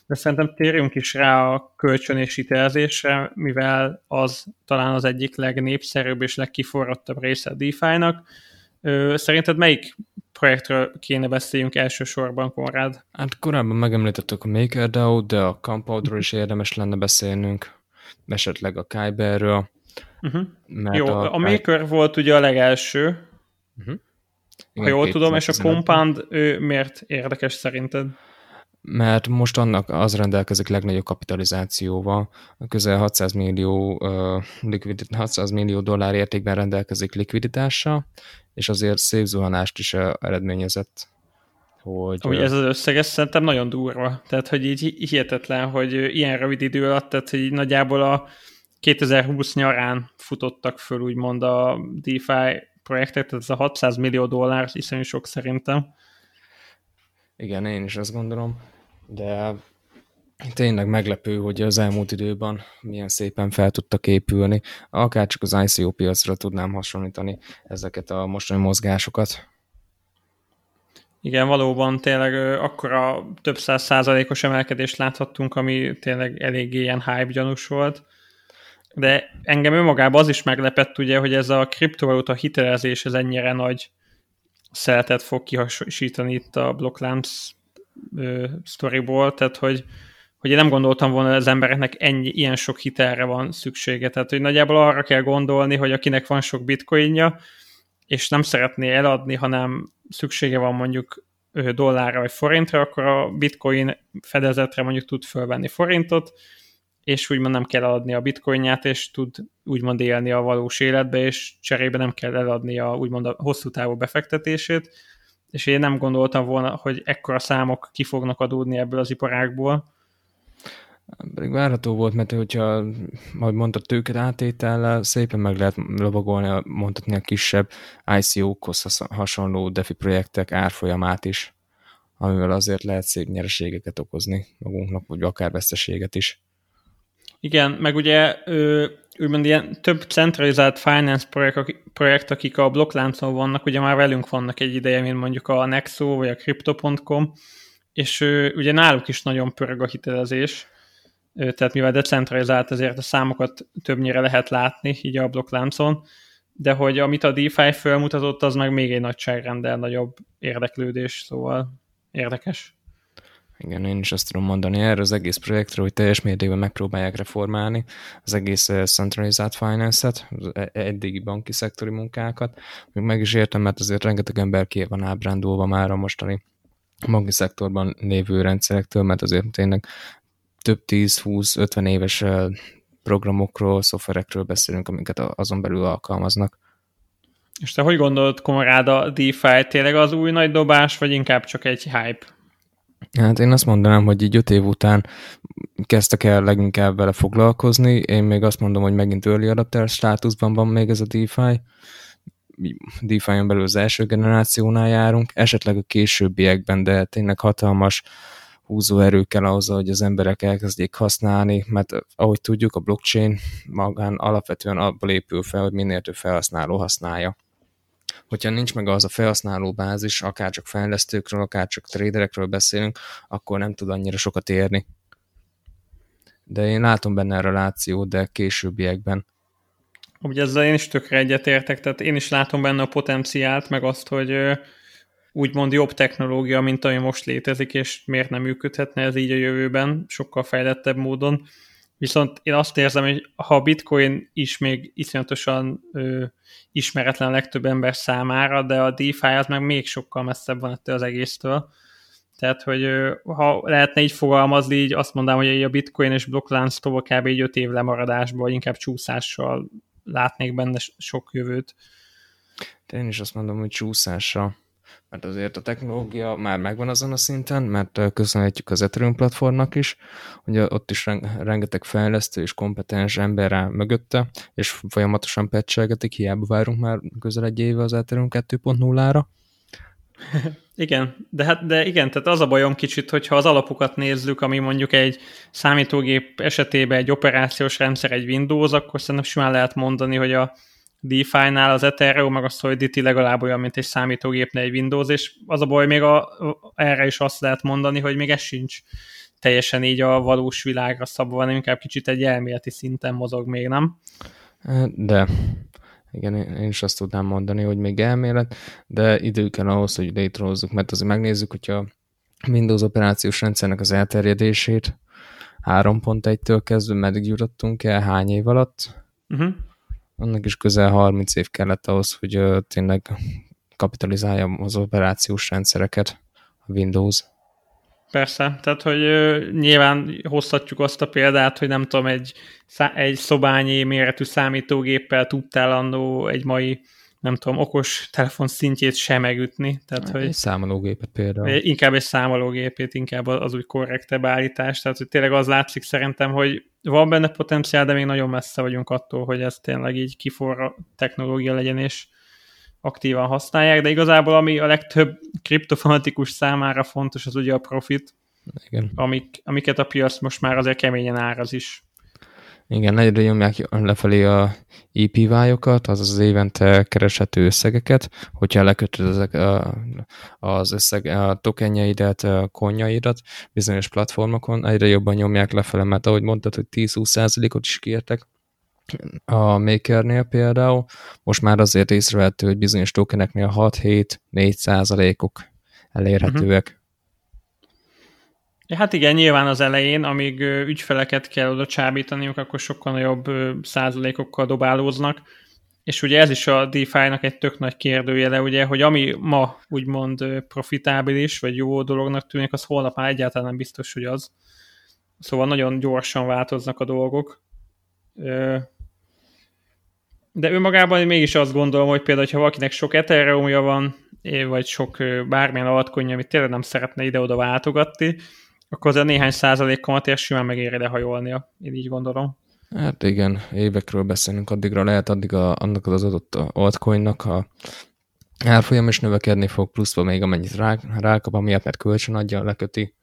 de 0.06 0.14
szerintem 0.14 0.54
térjünk 0.54 0.94
is 0.94 1.14
rá 1.14 1.48
a 1.48 1.74
kölcsön 1.76 2.16
és 2.16 2.34
hitelezésre, 2.34 3.30
mivel 3.34 4.04
az 4.08 4.44
talán 4.64 4.94
az 4.94 5.04
egyik 5.04 5.36
legnépszerűbb 5.36 6.22
és 6.22 6.34
legkiforrottabb 6.34 7.22
része 7.22 7.50
a 7.50 7.54
DeFi-nak. 7.54 8.28
Szerinted 9.14 9.56
melyik 9.56 9.96
projektről 10.32 10.92
kéne 10.98 11.28
beszéljünk 11.28 11.74
elsősorban, 11.74 12.52
Konrád? 12.52 13.04
Hát 13.12 13.38
korábban 13.38 13.76
megemlítettük 13.76 14.44
a 14.44 14.48
MakerDAO, 14.48 15.20
de 15.20 15.40
a 15.40 15.58
Compoundról 15.60 16.18
is 16.18 16.32
érdemes 16.32 16.74
lenne 16.74 16.96
beszélnünk, 16.96 17.75
esetleg 18.26 18.76
a 18.76 18.84
Kyberről. 18.84 19.70
Uh-huh. 20.20 20.96
Jó, 20.96 21.06
a, 21.06 21.34
a 21.34 21.38
Maker 21.38 21.88
volt 21.88 22.16
ugye 22.16 22.34
a 22.34 22.40
legelső, 22.40 23.28
uh-huh. 23.78 23.94
Igen, 24.72 24.88
ha 24.92 24.96
jól 24.96 25.08
tudom, 25.08 25.34
és 25.34 25.48
a 25.48 25.62
Compound 25.62 26.24
ő 26.28 26.60
miért 26.60 27.02
érdekes 27.06 27.52
szerinted? 27.52 28.06
mert 28.88 29.28
most 29.28 29.58
annak 29.58 29.88
az 29.88 30.16
rendelkezik 30.16 30.68
legnagyobb 30.68 31.04
kapitalizációval, 31.04 32.28
közel 32.68 32.98
600 32.98 33.32
millió, 33.32 33.98
uh, 34.00 34.44
likvidit, 34.60 35.14
600 35.14 35.50
millió 35.50 35.80
dollár 35.80 36.14
értékben 36.14 36.54
rendelkezik 36.54 37.14
likviditással, 37.14 38.06
és 38.54 38.68
azért 38.68 38.98
szép 38.98 39.24
zuhanást 39.24 39.78
is 39.78 39.94
eredményezett. 40.18 41.08
Hogy, 41.86 42.20
hogy 42.22 42.38
ez 42.38 42.52
az 42.52 42.64
összeg, 42.64 42.96
ez 42.96 43.06
szerintem 43.06 43.44
nagyon 43.44 43.68
durva. 43.68 44.22
Tehát, 44.28 44.48
hogy 44.48 44.66
így 44.66 44.80
hihetetlen, 45.08 45.70
hogy 45.70 45.92
ilyen 45.92 46.38
rövid 46.38 46.60
idő 46.60 46.84
alatt, 46.84 47.08
tehát, 47.08 47.30
hogy 47.30 47.52
nagyjából 47.52 48.02
a 48.02 48.26
2020 48.80 49.54
nyarán 49.54 50.10
futottak 50.16 50.78
föl 50.78 51.00
úgymond 51.00 51.42
a 51.42 51.78
DeFi 51.92 52.62
projektek, 52.82 53.26
tehát 53.26 53.42
ez 53.42 53.50
a 53.50 53.54
600 53.54 53.96
millió 53.96 54.26
dollár 54.26 54.68
iszonyú 54.72 55.02
sok 55.02 55.26
szerintem. 55.26 55.86
Igen, 57.36 57.66
én 57.66 57.84
is 57.84 57.96
azt 57.96 58.12
gondolom 58.12 58.60
de 59.06 59.54
tényleg 60.54 60.88
meglepő, 60.88 61.38
hogy 61.38 61.62
az 61.62 61.78
elmúlt 61.78 62.12
időben 62.12 62.60
milyen 62.80 63.08
szépen 63.08 63.50
fel 63.50 63.70
tudtak 63.70 64.06
épülni. 64.06 64.60
Akár 64.90 65.26
csak 65.26 65.42
az 65.42 65.56
ICO 65.64 65.90
piacra 65.90 66.34
tudnám 66.36 66.72
hasonlítani 66.72 67.38
ezeket 67.64 68.10
a 68.10 68.26
mostani 68.26 68.60
mozgásokat. 68.60 69.48
Igen, 71.26 71.46
valóban 71.46 72.00
tényleg 72.00 72.34
akkora 72.60 73.26
több 73.42 73.58
száz 73.58 73.82
százalékos 73.82 74.44
emelkedést 74.44 74.96
láthattunk, 74.96 75.54
ami 75.54 75.98
tényleg 75.98 76.42
eléggé 76.42 76.80
ilyen 76.80 77.02
hype 77.02 77.32
gyanús 77.32 77.66
volt. 77.66 78.02
De 78.94 79.30
engem 79.42 79.72
önmagában 79.72 80.20
az 80.20 80.28
is 80.28 80.42
meglepett, 80.42 80.98
ugye, 80.98 81.18
hogy 81.18 81.34
ez 81.34 81.48
a 81.48 81.66
kriptovaluta 81.66 82.34
hitelezés 82.34 83.04
ez 83.04 83.12
ennyire 83.12 83.52
nagy 83.52 83.90
szeretet 84.70 85.22
fog 85.22 85.42
kihasítani 85.42 86.34
itt 86.34 86.56
a 86.56 86.72
Blocklamps 86.72 87.54
sztoriból, 88.64 89.34
tehát 89.34 89.56
hogy, 89.56 89.84
hogy 90.38 90.50
én 90.50 90.56
nem 90.56 90.68
gondoltam 90.68 91.10
volna, 91.10 91.28
hogy 91.28 91.38
az 91.38 91.46
embereknek 91.46 91.94
ennyi, 91.98 92.28
ilyen 92.28 92.56
sok 92.56 92.78
hitelre 92.78 93.24
van 93.24 93.52
szüksége. 93.52 94.08
Tehát, 94.08 94.30
hogy 94.30 94.40
nagyjából 94.40 94.76
arra 94.76 95.02
kell 95.02 95.22
gondolni, 95.22 95.76
hogy 95.76 95.92
akinek 95.92 96.26
van 96.26 96.40
sok 96.40 96.64
bitcoinja, 96.64 97.38
és 98.06 98.28
nem 98.28 98.42
szeretné 98.42 98.94
eladni, 98.94 99.34
hanem 99.34 99.92
szüksége 100.08 100.58
van 100.58 100.74
mondjuk 100.74 101.24
dollárra 101.74 102.20
vagy 102.20 102.32
forintra, 102.32 102.80
akkor 102.80 103.04
a 103.04 103.30
bitcoin 103.30 103.96
fedezetre 104.22 104.82
mondjuk 104.82 105.04
tud 105.04 105.24
fölvenni 105.24 105.68
forintot, 105.68 106.32
és 107.04 107.30
úgymond 107.30 107.52
nem 107.52 107.64
kell 107.64 107.82
eladni 107.82 108.14
a 108.14 108.20
bitcoinját, 108.20 108.84
és 108.84 109.10
tud 109.10 109.36
úgymond 109.64 110.00
élni 110.00 110.32
a 110.32 110.40
valós 110.40 110.80
életbe, 110.80 111.18
és 111.18 111.54
cserébe 111.60 111.98
nem 111.98 112.10
kell 112.10 112.36
eladni 112.36 112.78
a 112.78 112.96
úgymond 112.96 113.26
a 113.26 113.34
hosszú 113.38 113.70
távú 113.70 113.94
befektetését, 113.94 114.90
és 115.50 115.66
én 115.66 115.78
nem 115.78 115.98
gondoltam 115.98 116.46
volna, 116.46 116.76
hogy 116.76 117.02
ekkora 117.04 117.38
számok 117.38 117.90
ki 117.92 118.04
fognak 118.04 118.40
adódni 118.40 118.78
ebből 118.78 119.00
az 119.00 119.10
iparágból. 119.10 119.94
Pedig 121.34 121.50
várható 121.50 121.94
volt, 121.94 122.14
mert 122.14 122.32
hogyha, 122.32 122.84
ahogy 123.40 123.54
mondtad, 123.54 123.82
tőket 123.86 124.16
átétellel 124.16 125.02
szépen 125.02 125.40
meg 125.40 125.58
lehet 125.58 125.74
lovagolni, 125.96 126.62
mondhatni 126.64 127.14
a 127.14 127.20
kisebb 127.20 127.70
ICO-khoz 128.18 128.96
hasonló 129.10 129.68
DeFi 129.68 129.92
projektek 129.92 130.52
árfolyamát 130.52 131.24
is, 131.24 131.54
amivel 132.18 132.50
azért 132.50 132.82
lehet 132.82 133.02
szép 133.02 133.28
nyereségeket 133.28 133.98
okozni 133.98 134.46
magunknak, 134.58 135.06
vagy 135.06 135.22
akár 135.22 135.50
veszteséget 135.50 136.14
is. 136.14 136.40
Igen, 137.40 137.70
meg 137.70 137.94
ugye 137.94 138.36
úgymond 139.18 139.44
ilyen 139.44 139.82
több 139.82 140.02
centralizált 140.02 140.78
finance 140.78 141.26
projekt, 141.30 141.74
projekt, 141.92 142.30
akik 142.30 142.58
a 142.58 142.70
blokkláncon 142.70 143.34
vannak, 143.34 143.66
ugye 143.66 143.80
már 143.80 143.96
velünk 143.96 144.28
vannak 144.28 144.60
egy 144.60 144.74
ideje, 144.74 145.00
mint 145.00 145.18
mondjuk 145.18 145.48
a 145.48 145.66
Nexo 145.66 146.06
vagy 146.06 146.28
a 146.28 146.34
Crypto.com, 146.34 147.32
és 147.92 148.20
ugye 148.54 148.72
náluk 148.72 149.08
is 149.08 149.22
nagyon 149.22 149.54
pörög 149.54 149.82
a 149.82 149.86
hitelezés, 149.86 150.68
tehát 151.36 151.72
mivel 151.72 151.92
decentralizált, 151.92 152.70
ezért 152.70 152.98
a 152.98 153.02
számokat 153.02 153.66
többnyire 153.82 154.20
lehet 154.20 154.48
látni 154.48 154.98
így 155.02 155.16
a 155.16 155.28
blokkláncon, 155.28 156.02
de 156.52 156.72
hogy 156.72 156.98
amit 156.98 157.24
a 157.24 157.32
DeFi 157.32 157.72
felmutatott, 157.72 158.42
az 158.42 158.54
meg 158.54 158.72
még 158.72 158.92
egy 158.92 159.00
nagyságrendel 159.00 159.76
nagyobb 159.76 160.16
érdeklődés, 160.38 161.24
szóval 161.26 161.72
érdekes. 162.10 162.76
Igen, 163.58 163.84
én 163.84 163.98
is 163.98 164.12
azt 164.12 164.32
tudom 164.32 164.46
mondani 164.46 164.80
erre 164.80 165.00
az 165.00 165.12
egész 165.12 165.36
projektről, 165.36 165.84
hogy 165.84 165.94
teljes 165.94 166.20
mértékben 166.20 166.58
megpróbálják 166.58 167.16
reformálni 167.16 167.84
az 168.22 168.34
egész 168.34 168.70
centralizált 168.84 169.54
finance-et, 169.54 170.28
az 170.38 170.50
e-, 170.54 170.70
eddigi 170.72 171.18
banki 171.18 171.52
szektori 171.52 171.90
munkákat. 171.90 172.58
Még 172.92 173.04
meg 173.04 173.20
is 173.20 173.34
értem, 173.34 173.60
mert 173.60 173.80
azért 173.80 174.04
rengeteg 174.04 174.38
ember 174.38 174.66
ki 174.66 174.84
van 174.84 175.02
ábrándulva 175.02 175.66
már 175.66 175.90
a 175.90 175.96
mostani 175.96 176.44
banki 177.10 177.32
szektorban 177.32 177.96
lévő 178.00 178.42
rendszerektől, 178.42 179.02
mert 179.02 179.22
azért 179.22 179.50
tényleg 179.50 179.86
több 180.66 180.82
10-20-50 180.86 181.88
éves 181.88 182.24
programokról, 183.02 183.82
szoftverekről 183.82 184.42
beszélünk, 184.42 184.88
amiket 184.88 185.18
azon 185.18 185.60
belül 185.60 185.84
alkalmaznak. 185.84 186.58
És 187.60 187.72
te 187.72 187.82
hogy 187.82 187.96
gondolod, 187.96 188.40
Konrád, 188.40 188.88
a 188.88 189.10
DeFi 189.10 189.66
tényleg 189.68 189.94
az 189.94 190.12
új 190.12 190.30
nagy 190.30 190.50
dobás, 190.50 190.98
vagy 190.98 191.10
inkább 191.10 191.44
csak 191.44 191.64
egy 191.64 191.82
hype? 191.82 192.26
Hát 193.18 193.38
én 193.38 193.52
azt 193.52 193.66
mondanám, 193.66 194.04
hogy 194.04 194.22
így 194.22 194.36
öt 194.36 194.50
év 194.50 194.64
után 194.64 195.06
kezdtek 195.84 196.24
el 196.24 196.42
leginkább 196.42 196.96
vele 196.96 197.12
foglalkozni. 197.12 197.94
Én 197.94 198.24
még 198.24 198.42
azt 198.42 198.60
mondom, 198.60 198.82
hogy 198.82 198.94
megint 198.94 199.26
early 199.26 199.48
adapter 199.48 199.88
státuszban 199.88 200.52
van 200.52 200.66
még 200.66 200.88
ez 200.88 201.00
a 201.00 201.06
DeFi. 201.06 201.60
DeFi-on 203.00 203.46
belül 203.46 203.62
az 203.62 203.76
első 203.76 204.04
generációnál 204.04 204.88
járunk, 204.88 205.30
esetleg 205.34 205.76
a 205.76 205.82
későbbiekben, 205.82 206.82
de 206.82 207.04
tényleg 207.04 207.40
hatalmas 207.40 208.02
húzóerő 208.66 209.22
kell 209.22 209.44
ahhoz, 209.44 209.66
hogy 209.68 209.88
az 209.88 210.02
emberek 210.02 210.42
elkezdjék 210.42 210.94
használni, 210.94 211.64
mert 211.68 211.92
ahogy 212.14 212.40
tudjuk, 212.40 212.74
a 212.74 212.80
blockchain 212.80 213.38
magán 213.66 214.14
alapvetően 214.16 214.78
abból 214.78 215.10
épül 215.10 215.42
fel, 215.42 215.62
hogy 215.62 215.72
minél 215.72 216.00
több 216.00 216.14
felhasználó 216.14 216.78
használja. 216.78 217.36
Hogyha 218.28 218.50
nincs 218.50 218.74
meg 218.74 218.88
az 218.88 219.04
a 219.04 219.08
felhasználó 219.08 219.72
bázis, 219.72 220.22
akár 220.22 220.50
csak 220.50 220.66
fejlesztőkről, 220.66 221.40
akár 221.40 221.66
csak 221.66 221.88
traderekről 221.88 222.46
beszélünk, 222.46 222.98
akkor 223.28 223.58
nem 223.58 223.74
tud 223.74 223.88
annyira 223.88 224.16
sokat 224.16 224.48
érni. 224.48 224.86
De 226.44 226.68
én 226.68 226.80
látom 226.80 227.14
benne 227.14 227.36
a 227.36 227.40
relációt, 227.40 228.08
de 228.08 228.28
későbbiekben. 228.32 229.26
Ugye 230.20 230.42
ezzel 230.42 230.64
én 230.64 230.74
is 230.74 230.88
tökre 230.88 231.18
egyetértek, 231.18 231.80
tehát 231.80 232.00
én 232.00 232.16
is 232.16 232.28
látom 232.28 232.62
benne 232.62 232.82
a 232.82 232.86
potenciált, 232.86 233.68
meg 233.68 233.84
azt, 233.84 234.08
hogy 234.08 234.30
úgymond 235.36 235.72
jobb 235.72 235.92
technológia, 235.92 236.60
mint 236.60 236.84
ami 236.84 236.96
most 236.96 237.24
létezik, 237.24 237.74
és 237.74 238.02
miért 238.04 238.30
nem 238.30 238.42
működhetne 238.42 239.02
ez 239.02 239.16
így 239.16 239.30
a 239.30 239.36
jövőben, 239.36 240.04
sokkal 240.08 240.42
fejlettebb 240.42 240.96
módon. 240.96 241.46
Viszont 241.98 242.40
én 242.42 242.54
azt 242.54 242.76
érzem, 242.76 243.04
hogy 243.04 243.26
ha 243.36 243.54
a 243.54 243.60
bitcoin 243.60 244.30
is 244.32 244.58
még 244.58 244.92
iszonyatosan 244.94 245.80
ö, 245.92 246.24
ismeretlen 246.72 247.28
a 247.28 247.32
legtöbb 247.32 247.66
ember 247.66 247.96
számára, 247.96 248.62
de 248.62 248.80
a 248.80 248.90
DeFi 248.90 249.26
az 249.26 249.46
meg 249.46 249.60
még 249.60 249.86
sokkal 249.86 250.22
messzebb 250.22 250.60
van 250.60 250.72
ettől 250.72 250.94
az 250.94 251.02
egésztől. 251.02 251.68
Tehát, 252.38 252.62
hogy 252.62 252.82
ö, 252.82 253.14
ha 253.24 253.60
lehetne 253.64 254.02
így 254.02 254.12
fogalmazni, 254.12 254.76
így 254.76 254.92
azt 254.92 255.14
mondanám, 255.14 255.40
hogy 255.40 255.62
a 255.62 255.68
bitcoin 255.68 256.12
és 256.12 256.24
blokklánctól 256.24 257.02
kb. 257.02 257.26
így 257.26 257.40
5 257.40 257.56
év 257.56 257.70
lemaradásban, 257.70 258.40
vagy 258.40 258.52
inkább 258.52 258.76
csúszással 258.76 259.68
látnék 260.04 260.54
benne 260.54 260.78
sok 260.98 261.30
jövőt. 261.32 261.74
De 262.86 262.98
én 262.98 263.08
is 263.08 263.20
azt 263.20 263.34
mondom, 263.34 263.58
hogy 263.58 263.70
csúszással 263.70 264.56
mert 265.08 265.24
azért 265.24 265.56
a 265.56 265.62
technológia 265.62 266.34
már 266.34 266.58
megvan 266.58 266.88
azon 266.88 267.12
a 267.12 267.16
szinten, 267.16 267.62
mert 267.62 268.00
köszönhetjük 268.12 268.70
az 268.70 268.82
Ethereum 268.82 269.14
platformnak 269.14 269.74
is, 269.74 269.96
hogy 270.44 270.58
ott 270.58 270.90
is 270.90 271.06
rengeteg 271.38 271.84
fejlesztő 271.84 272.42
és 272.42 272.54
kompetens 272.54 273.18
ember 273.18 273.52
áll 273.52 273.68
mögötte, 273.68 274.26
és 274.54 274.80
folyamatosan 274.88 275.48
patchelgetik, 275.48 276.12
hiába 276.12 276.46
várunk 276.46 276.80
már 276.80 276.98
közel 277.20 277.44
egy 277.44 277.58
éve 277.58 277.82
az 277.82 277.92
Ethereum 277.92 278.28
2.0-ra. 278.30 279.22
Igen, 280.78 281.26
de 281.30 281.44
hát 281.44 281.66
de 281.66 281.86
igen, 281.86 282.10
tehát 282.10 282.28
az 282.28 282.40
a 282.40 282.46
bajom 282.46 282.74
kicsit, 282.74 283.10
hogyha 283.10 283.36
az 283.36 283.46
alapokat 283.46 283.96
nézzük, 283.96 284.40
ami 284.40 284.58
mondjuk 284.58 284.92
egy 284.92 285.18
számítógép 285.50 286.40
esetében 286.40 286.98
egy 286.98 287.10
operációs 287.10 287.78
rendszer, 287.78 288.12
egy 288.12 288.24
Windows, 288.28 288.72
akkor 288.72 289.00
szerintem 289.00 289.24
simán 289.24 289.50
lehet 289.50 289.74
mondani, 289.74 290.16
hogy 290.16 290.32
a 290.32 290.56
DeFi-nál 291.00 291.70
az 291.70 291.82
Ethereum, 291.82 292.32
meg 292.32 292.44
a 292.44 292.48
Solidity 292.48 293.00
legalább 293.00 293.42
olyan, 293.42 293.60
mint 293.60 293.76
egy 293.76 293.84
számítógépnél 293.84 294.62
egy 294.62 294.70
Windows, 294.70 295.08
és 295.08 295.36
az 295.46 295.60
a 295.60 295.66
baj, 295.66 295.86
még 295.86 296.02
a, 296.02 296.28
erre 296.74 297.06
is 297.06 297.20
azt 297.20 297.40
lehet 297.40 297.62
mondani, 297.62 298.00
hogy 298.00 298.16
még 298.16 298.30
ez 298.30 298.40
sincs 298.40 298.78
teljesen 299.38 299.84
így 299.84 300.00
a 300.00 300.20
valós 300.20 300.62
világra 300.62 301.06
szabva, 301.06 301.36
hanem 301.36 301.54
inkább 301.54 301.78
kicsit 301.78 302.08
egy 302.08 302.22
elméleti 302.22 302.70
szinten 302.70 303.14
mozog 303.14 303.46
még, 303.46 303.68
nem? 303.68 303.98
De 304.94 305.28
igen, 306.12 306.34
én 306.34 306.68
is 306.68 306.82
azt 306.82 306.98
tudnám 306.98 307.26
mondani, 307.26 307.62
hogy 307.62 307.76
még 307.76 308.00
elmélet, 308.00 308.54
de 308.86 309.18
idő 309.18 309.48
kell 309.48 309.68
ahhoz, 309.68 309.94
hogy 309.94 310.12
létrehozzuk, 310.14 310.72
mert 310.72 310.90
azért 310.90 311.08
megnézzük, 311.08 311.50
hogyha 311.50 311.86
Windows 312.48 312.82
operációs 312.82 313.40
rendszernek 313.40 313.80
az 313.80 313.92
elterjedését 313.92 314.98
3.1-től 315.64 316.60
kezdve 316.64 316.94
meddig 316.94 317.26
jutottunk 317.26 317.84
el, 317.84 318.00
hány 318.00 318.28
év 318.28 318.46
alatt? 318.46 319.04
Uh-huh 319.28 319.54
annak 320.16 320.44
is 320.44 320.56
közel 320.56 320.90
30 320.90 321.36
év 321.36 321.50
kellett 321.50 321.86
ahhoz, 321.86 322.12
hogy 322.12 322.40
tényleg 322.68 323.10
kapitalizálja 323.76 324.44
az 324.44 324.76
operációs 324.76 325.50
rendszereket 325.50 326.20
a 326.66 326.72
Windows. 326.72 327.24
Persze, 328.10 328.58
tehát 328.62 328.82
hogy 328.82 328.98
nyilván 329.52 330.20
hozhatjuk 330.28 330.80
azt 330.80 331.02
a 331.02 331.08
példát, 331.08 331.58
hogy 331.58 331.68
nem 331.68 331.84
tudom, 331.84 332.06
egy, 332.06 332.34
egy 332.94 333.16
szobányi 333.16 333.82
méretű 333.82 334.24
számítógéppel 334.24 335.26
tudtál 335.26 335.72
annó 335.72 336.28
egy 336.28 336.44
mai 336.44 336.80
nem 337.26 337.36
tudom, 337.36 337.58
okos 337.58 338.08
telefon 338.12 338.46
szintjét 338.46 338.94
sem 338.94 339.20
megütni. 339.20 339.80
Tehát, 339.86 340.08
hogy 340.08 340.22
egy 340.22 340.32
számológépet 340.32 341.08
például. 341.12 341.48
Inkább 341.48 341.94
egy 341.94 342.02
számológépét, 342.02 342.94
inkább 342.94 343.26
az 343.26 343.54
úgy 343.54 343.66
korrektebb 343.66 344.26
állítás. 344.26 344.80
Tehát, 344.80 344.98
hogy 344.98 345.08
tényleg 345.08 345.32
az 345.32 345.46
látszik 345.46 345.82
szerintem, 345.82 346.32
hogy 346.32 346.64
van 346.82 347.08
benne 347.08 347.28
potenciál, 347.28 347.84
de 347.84 347.92
még 347.92 348.04
nagyon 348.04 348.28
messze 348.28 348.62
vagyunk 348.62 348.90
attól, 348.90 349.24
hogy 349.24 349.40
ez 349.42 349.58
tényleg 349.58 349.96
így 349.96 350.16
kiforra 350.16 350.76
technológia 350.96 351.54
legyen, 351.54 351.78
és 351.78 352.06
aktívan 352.80 353.26
használják, 353.26 353.82
de 353.82 353.88
igazából 353.90 354.34
ami 354.34 354.58
a 354.58 354.66
legtöbb 354.66 355.18
kriptofanatikus 355.42 356.30
számára 356.30 356.82
fontos, 356.82 357.26
az 357.26 357.36
ugye 357.36 357.54
a 357.54 357.58
profit, 357.58 358.14
Igen. 358.66 358.90
Amik, 358.94 359.40
amiket 359.44 359.78
a 359.78 359.84
piac 359.84 360.20
most 360.20 360.40
már 360.40 360.56
azért 360.56 360.78
keményen 360.78 361.16
áraz 361.16 361.52
is. 361.52 361.85
Igen, 362.68 362.98
egyre 362.98 363.22
nyomják 363.22 363.54
lefelé 363.70 364.24
a 364.24 364.54
EPY-okat, 364.92 365.86
azaz 365.86 366.10
az 366.10 366.18
évente 366.18 366.82
kereshető 366.82 367.44
összegeket, 367.44 368.10
hogyha 368.32 368.62
lekötöd 368.62 369.06
ezek 369.06 369.38
az 370.38 370.72
összeg, 370.72 371.06
a 371.06 371.38
tokenjeidet, 371.40 372.22
a 372.22 372.48
konjaidat 372.52 373.20
bizonyos 373.52 373.88
platformokon, 373.88 374.66
egyre 374.66 374.86
jobban 374.86 375.14
nyomják 375.14 375.52
lefele, 375.52 375.84
mert 375.84 376.06
ahogy 376.06 376.22
mondtad, 376.22 376.54
hogy 376.54 376.66
10-20%-ot 376.76 377.64
is 377.64 377.78
kértek, 377.78 378.26
a 379.24 379.58
Makernél 379.58 380.22
például, 380.22 380.84
most 381.22 381.42
már 381.42 381.60
azért 381.60 381.90
észrevehető, 381.90 382.46
hogy 382.46 382.58
bizonyos 382.58 382.90
tokeneknél 382.90 383.52
6-7-4 383.56 384.52
százalékok 384.52 385.40
elérhetőek. 385.92 386.66
Uh-huh. 386.66 386.84
Hát 388.74 388.92
igen, 388.92 389.14
nyilván 389.14 389.46
az 389.46 389.60
elején, 389.60 390.04
amíg 390.04 390.40
ügyfeleket 390.40 391.28
kell 391.28 391.50
oda 391.50 391.66
csábítaniuk, 391.66 392.36
akkor 392.36 392.58
sokkal 392.58 392.92
nagyobb 392.92 393.24
százalékokkal 393.62 394.46
dobálóznak. 394.46 395.22
És 395.84 396.02
ugye 396.02 396.20
ez 396.20 396.30
is 396.30 396.46
a 396.46 396.66
DeFi-nak 396.66 397.24
egy 397.24 397.38
tök 397.38 397.58
nagy 397.58 397.76
kérdőjele, 397.76 398.40
ugye, 398.40 398.64
hogy 398.64 398.82
ami 398.82 399.14
ma 399.18 399.58
úgymond 399.68 400.24
profitábilis, 400.48 401.38
vagy 401.38 401.56
jó 401.56 401.82
dolognak 401.82 402.26
tűnik, 402.26 402.52
az 402.52 402.64
holnap 402.64 402.96
már 402.96 403.08
egyáltalán 403.08 403.48
nem 403.48 403.56
biztos, 403.56 403.92
hogy 403.92 404.04
az. 404.04 404.30
Szóval 405.18 405.46
nagyon 405.46 405.78
gyorsan 405.78 406.26
változnak 406.26 406.80
a 406.80 406.84
dolgok. 406.84 407.42
De 410.32 410.50
önmagában 410.50 411.06
mégis 411.06 411.34
azt 411.34 411.52
gondolom, 411.52 411.88
hogy 411.88 412.02
például, 412.02 412.26
ha 412.32 412.38
valakinek 412.38 412.72
sok 412.72 412.94
ethereum 412.94 413.62
van, 413.62 413.96
vagy 414.48 414.66
sok 414.66 414.96
bármilyen 415.28 415.66
altcoin 415.66 416.12
amit 416.12 416.28
tényleg 416.28 416.50
nem 416.50 416.62
szeretne 416.62 417.04
ide-oda 417.04 417.36
váltogatni, 417.36 418.16
akkor 418.68 418.90
az 418.90 418.96
a 418.96 419.02
néhány 419.02 419.30
százalék 419.30 419.80
kamatért 419.80 420.18
simán 420.18 420.44
megéri 420.44 420.78
lehajolnia, 420.78 421.52
én 421.60 421.74
így 421.74 421.88
gondolom. 421.88 422.36
Hát 422.76 423.02
igen, 423.02 423.40
évekről 423.52 424.02
beszélünk, 424.02 424.50
addigra 424.50 424.84
lehet, 424.84 425.08
addig 425.08 425.32
a, 425.32 425.54
annak 425.54 425.86
az 425.86 426.04
adott 426.04 426.34
altcoinnak 426.34 427.24
a 427.24 427.46
árfolyam 428.44 428.88
is 428.88 429.00
növekedni 429.00 429.46
fog, 429.46 429.70
pluszban 429.70 430.04
még 430.04 430.22
amennyit 430.22 430.54
rá, 430.54 430.78
rákap, 430.98 431.34
amiatt 431.34 431.64
mert 431.64 431.76
kölcsön 431.76 432.14
adja, 432.14 432.42
leköti. 432.42 432.94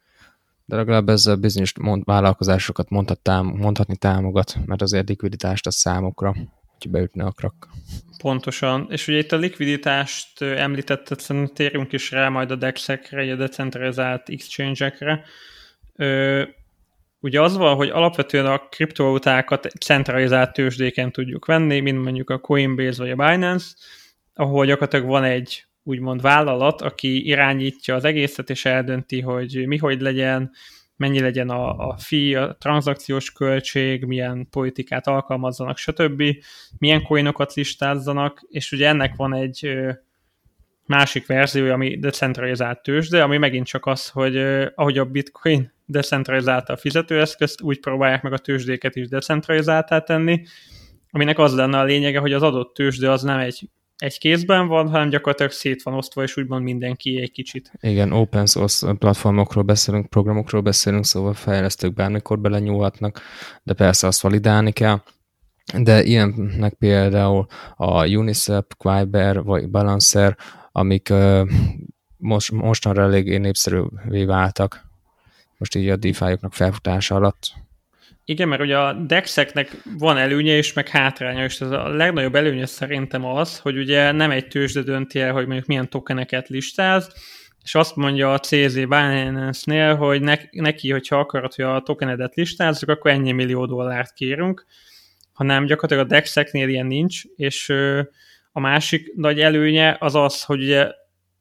De 0.66 0.76
legalább 0.76 1.10
ezzel 1.10 1.36
bizonyos 1.36 1.74
mond, 1.80 2.04
vállalkozásokat 2.06 2.90
mondhat, 2.90 3.20
tám, 3.20 3.46
mondhatni 3.46 3.98
támogat, 3.98 4.56
mert 4.66 4.82
azért 4.82 5.10
likviditást 5.10 5.68
a 5.68 5.72
számokra, 5.72 6.36
hogy 6.80 6.92
beütne 6.92 7.24
a 7.26 7.32
krak. 7.32 7.70
Pontosan. 8.18 8.88
És 8.90 9.08
ugye 9.08 9.18
itt 9.18 9.32
a 9.32 9.38
likviditást 9.38 10.42
említetted, 10.42 11.20
szerintem 11.20 11.56
térjünk 11.56 11.92
is 11.92 12.12
rá 12.12 12.30
majd 12.30 12.52
a 12.52 12.56
DEX-ekre, 12.56 13.32
a 13.32 13.36
decentralizált 13.36 14.30
exchange-ekre. 14.30 15.24
Ö, 15.96 16.44
ugye 17.20 17.42
az 17.42 17.58
van, 17.58 17.76
hogy 17.76 17.90
alapvetően 17.90 18.46
a 18.46 18.58
kriptovalutákat 18.58 19.66
centralizált 19.66 20.54
tőzsdéken 20.54 21.12
tudjuk 21.12 21.46
venni, 21.46 21.80
mint 21.80 22.04
mondjuk 22.04 22.30
a 22.30 22.40
Coinbase 22.40 23.02
vagy 23.02 23.12
a 23.12 23.16
Binance, 23.16 23.76
ahol 24.34 24.66
gyakorlatilag 24.66 25.06
van 25.06 25.24
egy 25.24 25.66
úgymond 25.84 26.22
vállalat, 26.22 26.82
aki 26.82 27.28
irányítja 27.28 27.96
az 27.96 28.04
egészet, 28.04 28.50
és 28.50 28.66
eldönti, 28.66 29.22
hogy 29.22 29.68
mi 29.68 29.78
hogy 29.78 30.02
legyen, 30.02 30.52
mennyi 30.96 31.20
legyen 31.20 31.50
a, 31.50 31.88
a 31.88 31.98
fee, 31.98 32.42
a 32.42 32.56
tranzakciós 32.58 33.32
költség, 33.32 34.04
milyen 34.04 34.48
politikát 34.50 35.08
alkalmazzanak, 35.08 35.78
stb., 35.78 36.24
milyen 36.78 37.04
coinokat 37.04 37.54
listázzanak, 37.54 38.46
és 38.50 38.72
ugye 38.72 38.88
ennek 38.88 39.16
van 39.16 39.34
egy 39.34 39.78
másik 40.86 41.28
verziója, 41.28 41.74
ami 41.74 41.98
decentralizált 41.98 42.84
tőzsde, 42.84 43.24
ami 43.24 43.38
megint 43.38 43.66
csak 43.66 43.86
az, 43.86 44.10
hogy 44.10 44.38
ahogy 44.76 44.98
a 44.98 45.06
bitcoin 45.06 45.74
decentralizálta 45.86 46.74
a 46.74 46.78
fizetőeszközt, 46.78 47.62
úgy 47.62 47.80
próbálják 47.80 48.22
meg 48.22 48.34
a 48.34 48.38
tőzsdéket 48.38 48.96
is 48.96 49.08
decentralizáltá 49.08 50.00
tenni, 50.00 50.42
aminek 51.12 51.40
az 51.40 51.56
lenne 51.56 51.80
a 51.80 51.84
lényege, 51.84 52.20
hogy 52.20 52.34
az 52.34 52.42
adott 52.42 52.74
tőzsde 52.74 53.12
az 53.12 53.22
nem 53.22 53.40
egy 53.40 53.70
egy 53.98 54.18
kézben 54.18 54.68
van, 54.68 54.90
hanem 54.90 55.10
gyakorlatilag 55.10 55.52
szét 55.52 55.84
van 55.84 55.94
osztva, 55.94 56.24
és 56.24 56.38
úgymond 56.38 56.64
mindenki 56.64 57.22
egy 57.22 57.32
kicsit. 57.32 57.72
Igen, 57.80 58.12
open 58.12 58.46
source 58.46 58.94
platformokról 58.94 59.64
beszélünk, 59.64 60.10
programokról 60.10 60.62
beszélünk, 60.62 61.06
szóval 61.06 61.34
fejlesztők 61.34 61.94
bármikor 61.94 62.40
belenyúlhatnak, 62.40 63.22
de 63.64 63.74
persze 63.74 64.08
azt 64.08 64.22
validálni 64.22 64.72
kell. 64.72 65.02
De 65.78 66.04
ilyennek 66.04 66.74
például 66.74 67.46
a 67.76 68.08
Unisep, 68.08 68.74
Quiber 68.78 69.44
vagy 69.44 69.70
Balancer, 69.70 70.38
amik 70.76 71.14
most, 72.18 72.52
mostanra 72.52 73.02
eléggé 73.02 73.38
népszerűvé 73.38 74.26
váltak, 74.26 74.82
most 75.58 75.76
így 75.76 75.90
a 75.90 75.96
DeFi-oknak 75.96 76.54
felfutása 76.54 77.16
alatt. 77.16 77.54
Igen, 78.26 78.48
mert 78.48 78.62
ugye 78.62 78.78
a 78.78 78.94
DEX-eknek 78.94 79.82
van 79.98 80.18
előnye 80.18 80.58
is, 80.58 80.74
meg 80.74 80.88
hátránya, 80.88 81.44
és 81.44 81.62
ez 81.62 81.72
a 81.72 81.88
legnagyobb 81.88 82.36
előnye 82.36 82.66
szerintem 82.66 83.26
az, 83.26 83.60
hogy 83.60 83.78
ugye 83.78 84.12
nem 84.12 84.32
egy 84.32 84.48
tőzsde 84.48 84.82
dönti 84.82 85.20
el, 85.20 85.32
hogy 85.32 85.46
mondjuk 85.46 85.68
milyen 85.68 85.90
tokeneket 85.90 86.48
listáz, 86.48 87.14
és 87.64 87.76
azt 87.76 87.96
mondja 87.96 88.34
a 88.34 88.40
CZ 88.40 88.74
Binance-nél, 88.74 89.96
hogy 89.96 90.22
neki, 90.52 90.92
hogyha 90.92 91.20
akarod, 91.20 91.54
hogy 91.54 91.66
a 91.66 91.82
tokenedet 91.82 92.36
listázzuk, 92.36 92.90
akkor 92.90 93.12
ennyi 93.12 93.32
millió 93.32 93.66
dollárt 93.66 94.14
kérünk, 94.14 94.66
hanem 95.34 95.66
gyakorlatilag 95.66 96.06
a 96.06 96.16
DEX-eknél 96.16 96.70
ilyen 96.70 96.86
nincs, 96.86 97.22
és 97.36 97.74
a 98.56 98.60
másik 98.60 99.16
nagy 99.16 99.40
előnye 99.40 99.98
az 100.00 100.16
az, 100.16 100.44
hogy 100.44 100.64
ugye 100.64 100.92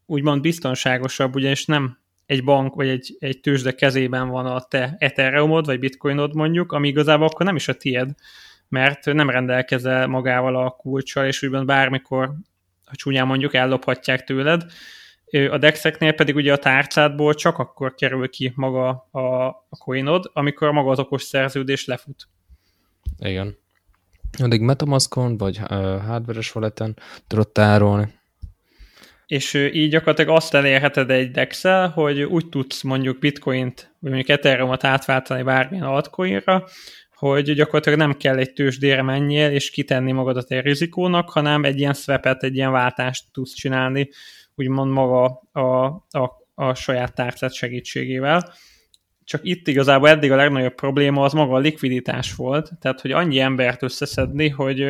úgymond 0.07 0.41
biztonságosabb, 0.41 1.35
ugyanis 1.35 1.65
nem 1.65 1.99
egy 2.27 2.45
bank 2.45 2.75
vagy 2.75 2.89
egy, 2.89 3.17
egy 3.19 3.41
tőzsde 3.41 3.73
kezében 3.73 4.29
van 4.29 4.47
a 4.47 4.61
te 4.61 4.95
Ethereumod 4.99 5.67
vagy 5.67 5.79
Bitcoinod 5.79 6.35
mondjuk, 6.35 6.73
ami 6.73 6.89
igazából 6.89 7.27
akkor 7.27 7.47
nem 7.47 7.57
is 7.57 7.69
a 7.69 7.75
tied, 7.75 8.11
mert 8.69 9.05
nem 9.05 9.31
rendelkezel 9.31 10.07
magával 10.07 10.57
a 10.57 10.71
kulcsal, 10.71 11.27
és 11.27 11.43
úgymond 11.43 11.67
bármikor, 11.67 12.33
ha 12.85 12.95
csúnyán 12.95 13.27
mondjuk, 13.27 13.55
ellophatják 13.55 14.25
tőled. 14.25 14.65
A 15.51 15.59
dexeknél 15.59 16.13
pedig 16.13 16.35
ugye 16.35 16.53
a 16.53 16.59
tárcádból 16.59 17.35
csak 17.35 17.59
akkor 17.59 17.95
kerül 17.95 18.29
ki 18.29 18.53
maga 18.55 19.09
a, 19.11 19.47
a 19.47 19.77
coinod, 19.79 20.31
amikor 20.33 20.71
maga 20.71 20.91
az 20.91 20.99
okos 20.99 21.23
szerződés 21.23 21.85
lefut. 21.85 22.29
Igen. 23.19 23.57
Addig 24.39 24.61
Metamaskon 24.61 25.37
vagy 25.37 25.59
uh, 25.59 25.69
hardware-es 26.03 26.55
wallet 26.55 26.83
tudod 27.27 27.49
tárolni 27.49 28.21
és 29.33 29.55
így 29.73 29.91
gyakorlatilag 29.91 30.37
azt 30.37 30.55
elérheted 30.55 31.11
egy 31.11 31.31
dex 31.31 31.63
hogy 31.95 32.23
úgy 32.23 32.49
tudsz 32.49 32.83
mondjuk 32.83 33.19
bitcoint, 33.19 33.95
vagy 33.99 34.11
mondjuk 34.13 34.39
ethereum 34.39 34.75
átváltani 34.81 35.43
bármilyen 35.43 35.87
altcoinra, 35.87 36.65
hogy 37.15 37.53
gyakorlatilag 37.53 37.99
nem 37.99 38.17
kell 38.17 38.39
egy 38.39 38.53
tőzsdére 38.53 39.03
menjél, 39.03 39.51
és 39.51 39.71
kitenni 39.71 40.13
magadat 40.13 40.51
egy 40.51 40.65
rizikónak, 40.65 41.31
hanem 41.31 41.65
egy 41.65 41.79
ilyen 41.79 41.93
swapet, 41.93 42.43
egy 42.43 42.57
ilyen 42.57 42.73
váltást 42.73 43.25
tudsz 43.33 43.53
csinálni, 43.53 44.09
úgymond 44.55 44.91
maga 44.91 45.43
a, 45.53 45.85
a, 46.11 46.47
a 46.55 46.75
saját 46.75 47.15
tárcát 47.15 47.55
segítségével. 47.55 48.53
Csak 49.33 49.45
itt 49.45 49.69
igazából 49.69 50.09
eddig 50.09 50.33
a 50.33 50.37
legnagyobb 50.37 50.75
probléma 50.75 51.25
az 51.25 51.33
maga 51.33 51.55
a 51.55 51.59
likviditás 51.59 52.35
volt, 52.35 52.71
tehát 52.81 53.01
hogy 53.01 53.11
annyi 53.11 53.39
embert 53.39 53.83
összeszedni, 53.83 54.49
hogy 54.49 54.87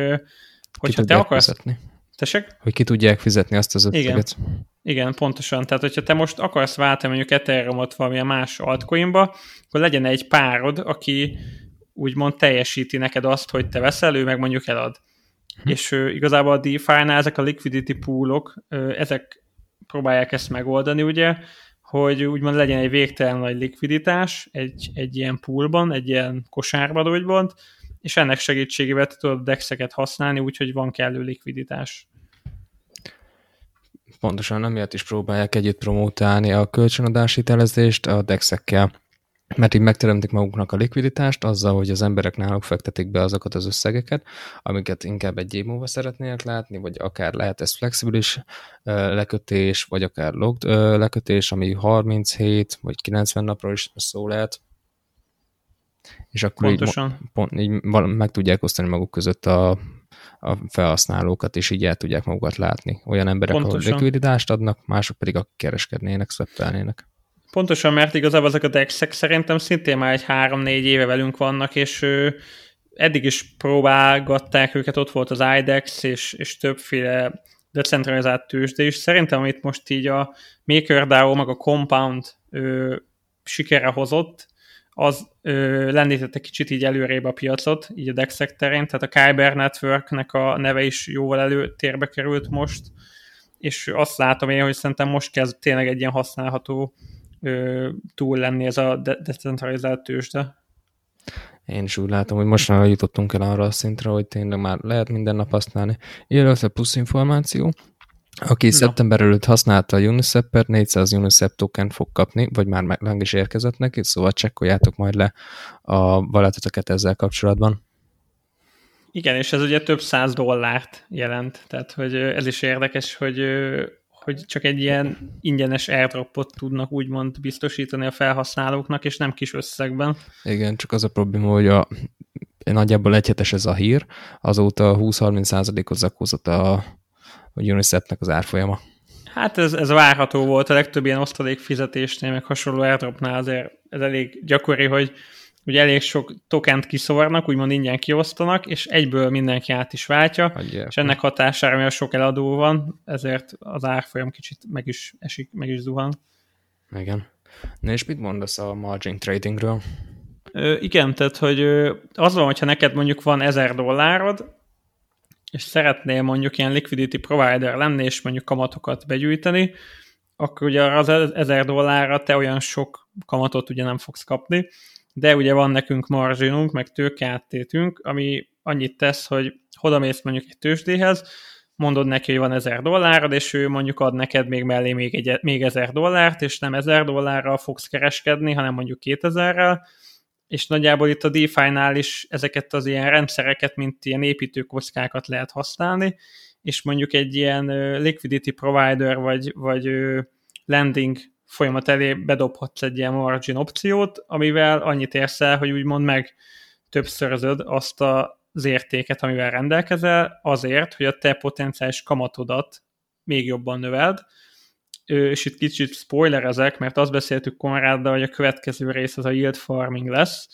hogyha 0.79 1.03
te 1.03 1.15
akarsz... 1.15 1.47
Vezetni 1.47 1.77
Tessék? 2.15 2.47
Hogy 2.59 2.73
ki 2.73 2.83
tudják 2.83 3.19
fizetni 3.19 3.57
azt 3.57 3.75
az 3.75 3.85
összeget. 3.85 4.35
Igen. 4.39 4.67
Igen, 4.81 5.13
pontosan. 5.13 5.65
Tehát, 5.65 5.81
hogyha 5.81 6.03
te 6.03 6.13
most 6.13 6.39
akarsz 6.39 6.75
váltani 6.75 7.15
mondjuk 7.15 7.39
Ethereum-ot 7.39 7.93
valamilyen 7.93 8.25
más 8.25 8.59
altcoinba, 8.59 9.35
akkor 9.67 9.79
legyen 9.79 10.05
egy 10.05 10.27
párod, 10.27 10.79
aki 10.79 11.37
úgymond 11.93 12.35
teljesíti 12.35 12.97
neked 12.97 13.25
azt, 13.25 13.49
hogy 13.49 13.69
te 13.69 13.79
veszel, 13.79 14.15
ő 14.15 14.23
meg 14.23 14.39
mondjuk 14.39 14.67
elad. 14.67 14.95
Hm. 15.63 15.69
És 15.69 15.91
ő, 15.91 16.13
igazából 16.13 16.51
a 16.51 16.57
DeFi-nál 16.57 17.17
ezek 17.17 17.37
a 17.37 17.41
liquidity 17.41 17.93
poolok, 17.93 18.53
ezek 18.97 19.43
próbálják 19.87 20.31
ezt 20.31 20.49
megoldani, 20.49 21.01
ugye, 21.01 21.35
hogy 21.99 22.23
úgymond 22.23 22.55
legyen 22.55 22.79
egy 22.79 22.89
végtelen 22.89 23.37
nagy 23.37 23.57
likviditás 23.57 24.49
egy, 24.51 24.89
egy 24.93 25.15
ilyen 25.15 25.39
poolban, 25.39 25.91
egy 25.91 26.09
ilyen 26.09 26.45
kosárban 26.49 27.07
úgymond, 27.07 27.51
és 28.01 28.17
ennek 28.17 28.39
segítségével 28.39 29.05
tudod 29.07 29.43
dexeket 29.43 29.93
használni, 29.93 30.39
úgyhogy 30.39 30.73
van 30.73 30.91
kellő 30.91 31.21
likviditás. 31.21 32.07
Pontosan 34.19 34.63
amiatt 34.63 34.93
is 34.93 35.03
próbálják 35.03 35.55
együtt 35.55 35.77
promótálni 35.77 36.51
a 36.51 36.65
kölcsönadási 36.65 37.43
telezést 37.43 38.05
a 38.05 38.21
dexekkel, 38.21 38.91
mert 39.55 39.73
így 39.73 39.81
megteremtik 39.81 40.31
maguknak 40.31 40.71
a 40.71 40.75
likviditást 40.75 41.43
azzal, 41.43 41.75
hogy 41.75 41.89
az 41.89 42.01
emberek 42.01 42.37
náluk 42.37 42.63
fektetik 42.63 43.11
be 43.11 43.21
azokat 43.21 43.55
az 43.55 43.65
összegeket, 43.65 44.23
amiket 44.61 45.03
inkább 45.03 45.37
egy 45.37 45.53
év 45.53 45.65
múlva 45.65 45.87
szeretnének 45.87 46.41
látni, 46.43 46.77
vagy 46.77 46.95
akár 46.99 47.33
lehet 47.33 47.61
ez 47.61 47.75
flexibilis 47.75 48.39
lekötés, 48.83 49.83
vagy 49.83 50.03
akár 50.03 50.33
logged 50.33 50.97
lekötés, 50.99 51.51
ami 51.51 51.73
37 51.73 52.77
vagy 52.81 53.01
90 53.01 53.43
napról 53.43 53.71
is 53.71 53.91
szó 53.95 54.27
lehet, 54.27 54.61
és 56.29 56.43
akkor 56.43 56.67
Pontosan. 56.67 57.09
így, 57.21 57.29
pont, 57.33 57.51
így 57.59 57.69
meg 58.05 58.31
tudják 58.31 58.63
osztani 58.63 58.87
maguk 58.87 59.11
között 59.11 59.45
a, 59.45 59.69
a 60.39 60.57
felhasználókat, 60.69 61.55
és 61.55 61.69
így 61.69 61.85
el 61.85 61.95
tudják 61.95 62.25
magukat 62.25 62.55
látni. 62.55 63.01
Olyan 63.05 63.27
emberek, 63.27 63.55
Pontosan. 63.55 63.79
ahol 63.79 63.93
likviditást 63.93 64.49
adnak, 64.49 64.85
mások 64.85 65.17
pedig 65.17 65.35
akik 65.35 65.53
kereskednének, 65.55 66.29
szöppelnének. 66.29 67.07
Pontosan, 67.53 67.93
mert 67.93 68.13
igazából 68.13 68.47
ezek 68.47 68.63
a 68.63 68.67
dexek 68.67 69.11
szerintem 69.11 69.57
szintén 69.57 69.97
már 69.97 70.13
egy 70.13 70.23
három-négy 70.23 70.85
éve 70.85 71.05
velünk 71.05 71.37
vannak, 71.37 71.75
és 71.75 72.01
ő, 72.01 72.35
eddig 72.93 73.23
is 73.23 73.55
próbálgatták 73.57 74.75
őket, 74.75 74.97
ott 74.97 75.11
volt 75.11 75.31
az 75.31 75.43
IDEX, 75.57 76.03
és, 76.03 76.33
és 76.33 76.57
többféle 76.57 77.41
decentralizált 77.71 78.47
tőzsde 78.47 78.83
is. 78.83 78.95
Szerintem, 78.95 79.39
amit 79.39 79.61
most 79.61 79.89
így 79.89 80.07
a 80.07 80.35
MakerDAO, 80.63 81.35
meg 81.35 81.47
a 81.47 81.55
Compound 81.55 82.25
ő, 82.49 83.01
sikere 83.43 83.87
hozott, 83.87 84.47
az 84.89 85.27
ö, 85.41 85.91
lendítette 85.91 86.39
kicsit 86.39 86.69
így 86.69 86.83
előrébb 86.83 87.23
a 87.23 87.31
piacot, 87.31 87.87
így 87.95 88.09
a 88.09 88.13
DEX 88.13 88.37
terén, 88.37 88.87
tehát 88.87 89.03
a 89.03 89.07
Kyber 89.07 89.55
Networknek 89.55 90.33
a 90.33 90.57
neve 90.57 90.83
is 90.83 91.07
jóval 91.07 91.39
előtérbe 91.39 92.05
került 92.07 92.49
most, 92.49 92.83
és 93.57 93.87
azt 93.87 94.17
látom 94.17 94.49
én, 94.49 94.63
hogy 94.63 94.73
szerintem 94.75 95.09
most 95.09 95.31
kezd 95.31 95.59
tényleg 95.59 95.87
egy 95.87 95.99
ilyen 95.99 96.11
használható 96.11 96.93
ö, 97.43 97.89
túl 98.15 98.37
lenni 98.37 98.65
ez 98.65 98.77
a 98.77 98.95
de- 98.95 99.21
decentralizált 99.23 100.03
tőzsde. 100.03 100.55
Én 101.65 101.83
is 101.83 101.97
úgy 101.97 102.09
látom, 102.09 102.37
hogy 102.37 102.45
most 102.45 102.69
már 102.69 102.87
jutottunk 102.87 103.33
el 103.33 103.41
arra 103.41 103.63
a 103.63 103.71
szintre, 103.71 104.09
hogy 104.09 104.27
tényleg 104.27 104.59
már 104.59 104.77
lehet 104.81 105.09
minden 105.09 105.35
nap 105.35 105.51
használni. 105.51 105.97
Illetve 106.27 106.67
plusz 106.67 106.95
információ, 106.95 107.73
aki 108.35 108.65
no. 108.65 108.71
szeptember 108.71 109.21
előtt 109.21 109.45
használta 109.45 109.97
a 109.97 109.99
Unisep-et, 109.99 110.67
400 110.67 111.13
Unisep 111.13 111.55
token 111.55 111.89
fog 111.89 112.11
kapni, 112.11 112.47
vagy 112.53 112.67
már 112.67 112.83
meg 112.83 113.21
is 113.21 113.33
érkezett 113.33 113.77
neki, 113.77 114.03
szóval 114.03 114.31
csekkoljátok 114.31 114.95
majd 114.95 115.15
le 115.15 115.33
a 115.81 116.25
valetotoket 116.25 116.89
ezzel 116.89 117.15
kapcsolatban. 117.15 117.85
Igen, 119.11 119.35
és 119.35 119.53
ez 119.53 119.61
ugye 119.61 119.81
több 119.81 120.01
száz 120.01 120.33
dollárt 120.33 121.05
jelent, 121.09 121.63
tehát 121.67 121.91
hogy 121.91 122.15
ez 122.15 122.47
is 122.47 122.61
érdekes, 122.61 123.15
hogy, 123.15 123.39
hogy 124.23 124.45
csak 124.45 124.63
egy 124.63 124.79
ilyen 124.79 125.17
ingyenes 125.41 125.87
airdropot 125.87 126.53
tudnak 126.57 126.91
úgymond 126.91 127.39
biztosítani 127.39 128.05
a 128.05 128.11
felhasználóknak, 128.11 129.05
és 129.05 129.17
nem 129.17 129.31
kis 129.31 129.53
összegben. 129.53 130.15
Igen, 130.43 130.75
csak 130.75 130.91
az 130.91 131.03
a 131.03 131.07
probléma, 131.07 131.51
hogy 131.51 131.67
a, 131.67 131.87
nagyjából 132.71 133.15
egyhetes 133.15 133.53
ez 133.53 133.65
a 133.65 133.73
hír, 133.73 134.05
azóta 134.41 134.97
20-30 134.99 135.43
százalékot 135.43 135.97
zakózott 135.97 136.47
a 136.47 136.83
a 137.53 137.61
UNICEF-nek 137.61 138.21
az 138.21 138.29
árfolyama. 138.29 138.79
Hát 139.33 139.57
ez, 139.57 139.73
ez 139.73 139.89
várható 139.89 140.45
volt, 140.45 140.69
a 140.69 140.73
legtöbb 140.73 141.05
ilyen 141.05 141.19
osztalék 141.19 141.59
fizetésnél, 141.59 142.31
meg 142.31 142.43
hasonló 142.43 142.81
airdropnál 142.81 143.37
azért 143.37 143.71
ez 143.89 144.01
elég 144.01 144.45
gyakori, 144.45 144.85
hogy 144.85 145.11
ugye 145.65 145.81
elég 145.81 146.01
sok 146.01 146.33
tokent 146.47 146.85
kiszórnak, 146.85 147.49
úgymond 147.49 147.71
ingyen 147.71 147.97
kiosztanak, 147.97 148.65
és 148.65 148.85
egyből 148.85 149.29
mindenki 149.29 149.71
át 149.71 149.93
is 149.93 150.05
váltja, 150.05 150.45
Adjál. 150.45 150.87
és 150.87 150.97
ennek 150.97 151.19
hatására, 151.19 151.75
mivel 151.75 151.89
sok 151.89 152.13
eladó 152.13 152.55
van, 152.55 153.01
ezért 153.05 153.53
az 153.59 153.83
árfolyam 153.83 154.31
kicsit 154.31 154.57
meg 154.69 154.87
is 154.87 155.15
esik, 155.19 155.49
meg 155.51 155.69
is 155.69 155.79
zuhan. 155.79 156.13
Igen. 156.95 157.27
Na 157.79 157.91
és 157.91 158.05
mit 158.05 158.19
mondasz 158.19 158.57
a 158.57 158.73
margin 158.73 159.19
tradingről? 159.19 159.81
Ö, 160.51 160.75
igen, 160.79 161.15
tehát, 161.15 161.37
hogy 161.37 161.61
az 162.13 162.33
van, 162.33 162.45
hogyha 162.45 162.65
neked 162.65 162.93
mondjuk 162.93 163.23
van 163.23 163.41
1000 163.41 163.75
dollárod, 163.75 164.55
és 165.51 165.61
szeretnél 165.61 166.21
mondjuk 166.21 166.57
ilyen 166.57 166.71
liquidity 166.71 167.17
provider 167.17 167.75
lenni, 167.75 168.03
és 168.03 168.21
mondjuk 168.21 168.45
kamatokat 168.45 169.07
begyűjteni, 169.07 169.73
akkor 170.35 170.67
ugye 170.67 170.83
az 170.83 171.09
1000 171.09 171.65
dollárra 171.65 172.23
te 172.23 172.35
olyan 172.35 172.59
sok 172.59 173.09
kamatot 173.25 173.69
ugye 173.69 173.83
nem 173.83 173.97
fogsz 173.97 174.23
kapni, 174.23 174.69
de 175.13 175.35
ugye 175.35 175.53
van 175.53 175.71
nekünk 175.71 176.07
marginunk, 176.07 176.71
meg 176.71 176.91
tőkeáttétünk, 176.91 177.99
ami 178.03 178.47
annyit 178.63 178.97
tesz, 178.97 179.27
hogy 179.27 179.53
hodamész 179.77 180.21
mondjuk 180.21 180.45
egy 180.49 180.57
tőzsdéhez, 180.57 181.23
mondod 181.75 182.07
neki, 182.07 182.31
hogy 182.31 182.39
van 182.39 182.51
1000 182.51 182.81
dollárod, 182.81 183.31
és 183.31 183.53
ő 183.53 183.69
mondjuk 183.69 183.99
ad 183.99 184.13
neked 184.13 184.47
még 184.47 184.63
mellé 184.63 184.93
még, 184.93 185.15
egy, 185.15 185.39
még 185.41 185.63
1000 185.63 185.91
dollárt, 185.91 186.41
és 186.41 186.59
nem 186.59 186.73
1000 186.73 187.03
dollárral 187.03 187.57
fogsz 187.57 187.87
kereskedni, 187.87 188.53
hanem 188.53 188.73
mondjuk 188.73 188.99
2000-rel, 189.05 189.79
és 190.47 190.67
nagyjából 190.67 191.09
itt 191.09 191.23
a 191.23 191.29
DeFi-nál 191.29 191.95
is 191.95 192.27
ezeket 192.29 192.73
az 192.73 192.85
ilyen 192.85 193.09
rendszereket, 193.09 193.75
mint 193.75 194.05
ilyen 194.05 194.23
építőkockákat 194.23 195.27
lehet 195.27 195.51
használni, 195.51 196.15
és 196.61 196.81
mondjuk 196.81 197.13
egy 197.13 197.35
ilyen 197.35 197.65
liquidity 198.01 198.51
provider 198.51 199.17
vagy, 199.17 199.51
vagy 199.55 199.89
lending 200.65 201.17
folyamat 201.53 201.87
elé 201.87 202.13
bedobhatsz 202.13 202.81
egy 202.81 202.97
ilyen 202.97 203.13
margin 203.13 203.55
opciót, 203.55 204.23
amivel 204.27 204.81
annyit 204.81 205.13
érsz 205.13 205.41
el, 205.41 205.57
hogy 205.57 205.71
úgymond 205.71 206.05
meg 206.05 206.35
többszörözöd 206.89 207.59
azt 207.65 208.01
az 208.01 208.65
értéket, 208.65 209.23
amivel 209.23 209.49
rendelkezel, 209.49 210.39
azért, 210.41 210.93
hogy 210.93 211.05
a 211.05 211.17
te 211.17 211.33
potenciális 211.33 212.03
kamatodat 212.03 212.83
még 213.23 213.45
jobban 213.45 213.79
növeld, 213.79 214.19
és 215.05 215.45
itt 215.45 215.57
kicsit 215.57 215.93
spoilerezek, 215.93 216.77
mert 216.77 216.97
azt 216.97 217.11
beszéltük 217.11 217.57
Konráddal, 217.57 218.13
hogy 218.13 218.23
a 218.23 218.27
következő 218.27 218.91
rész 218.91 219.17
az 219.17 219.25
a 219.25 219.31
yield 219.31 219.55
farming 219.55 220.07
lesz. 220.07 220.47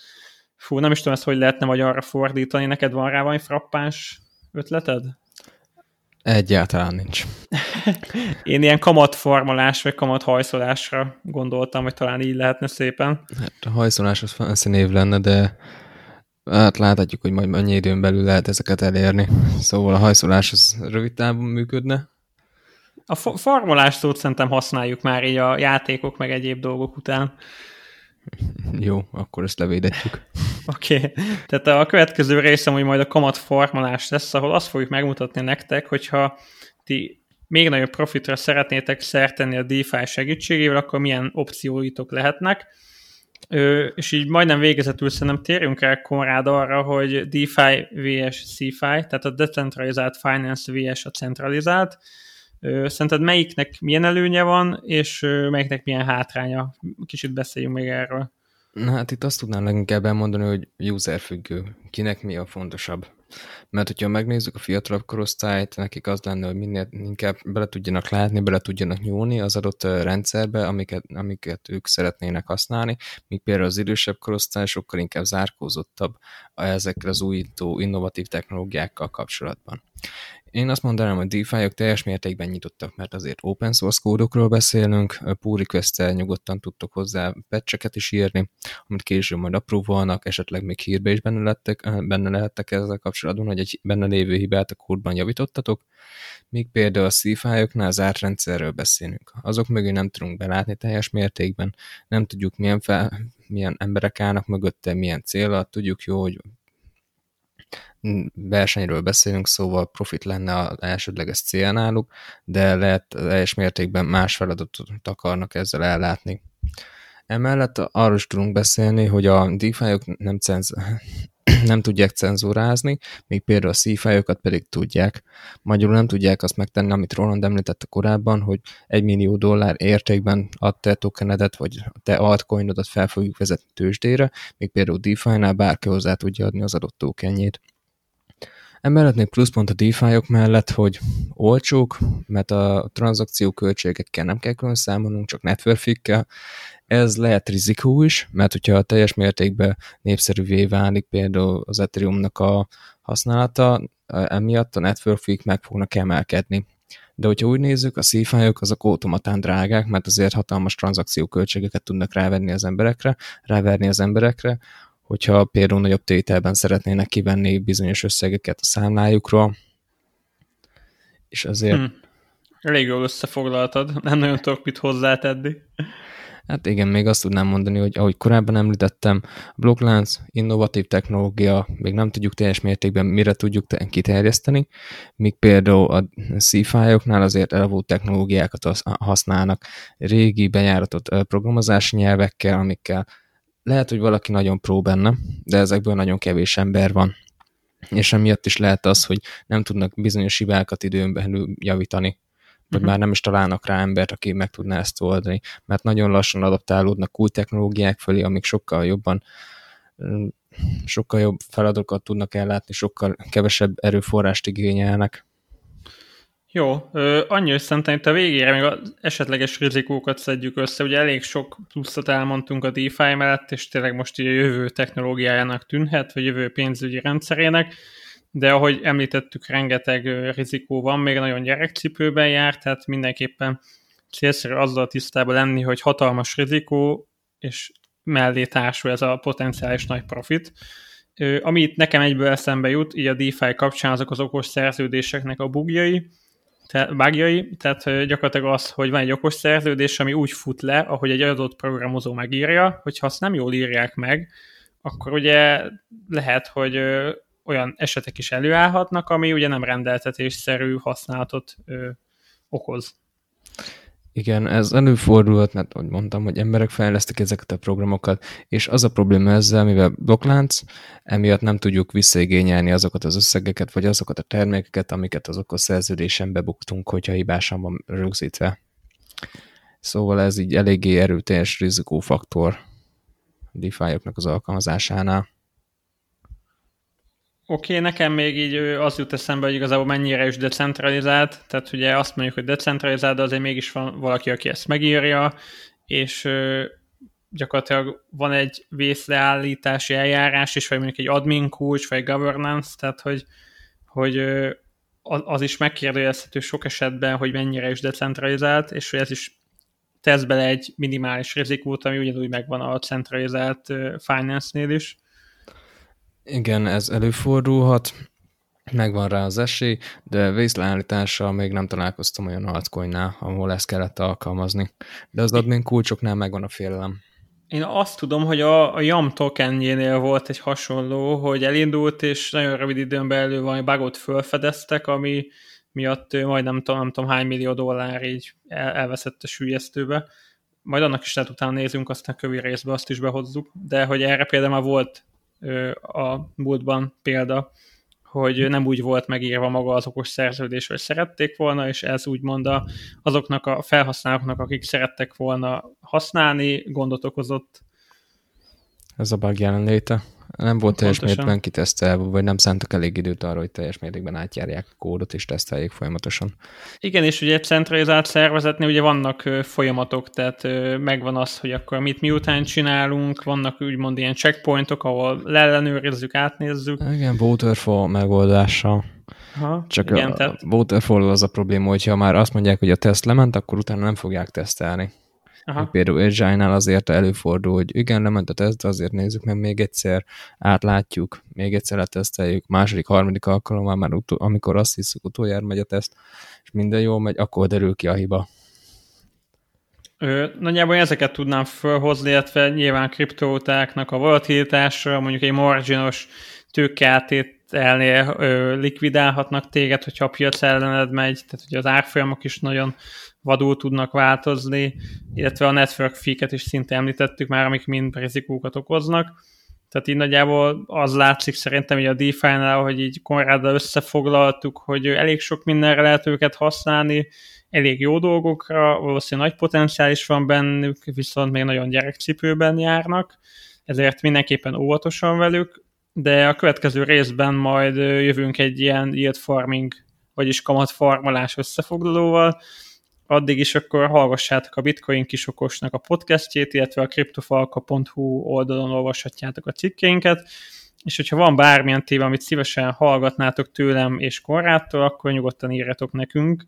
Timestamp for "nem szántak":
362.23-362.73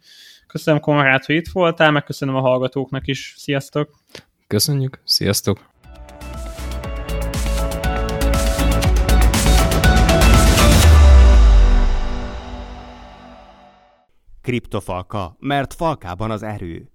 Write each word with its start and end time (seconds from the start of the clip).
Köszönöm 0.48 0.80
Konrád, 0.80 1.26
hogy 1.26 1.36
itt 1.36 1.48
voltál, 1.48 1.92
megköszönöm 1.92 2.36
a 2.36 2.42
hallgatóknak 2.42 3.08
is. 3.08 3.34
Sziasztok! 3.38 3.90
Köszönjük, 4.48 5.02
sziasztok! 5.04 5.71
Kriptofalka, 14.42 15.36
mert 15.40 15.74
falkában 15.74 16.32
az 16.32 16.44
erő. 16.44 16.92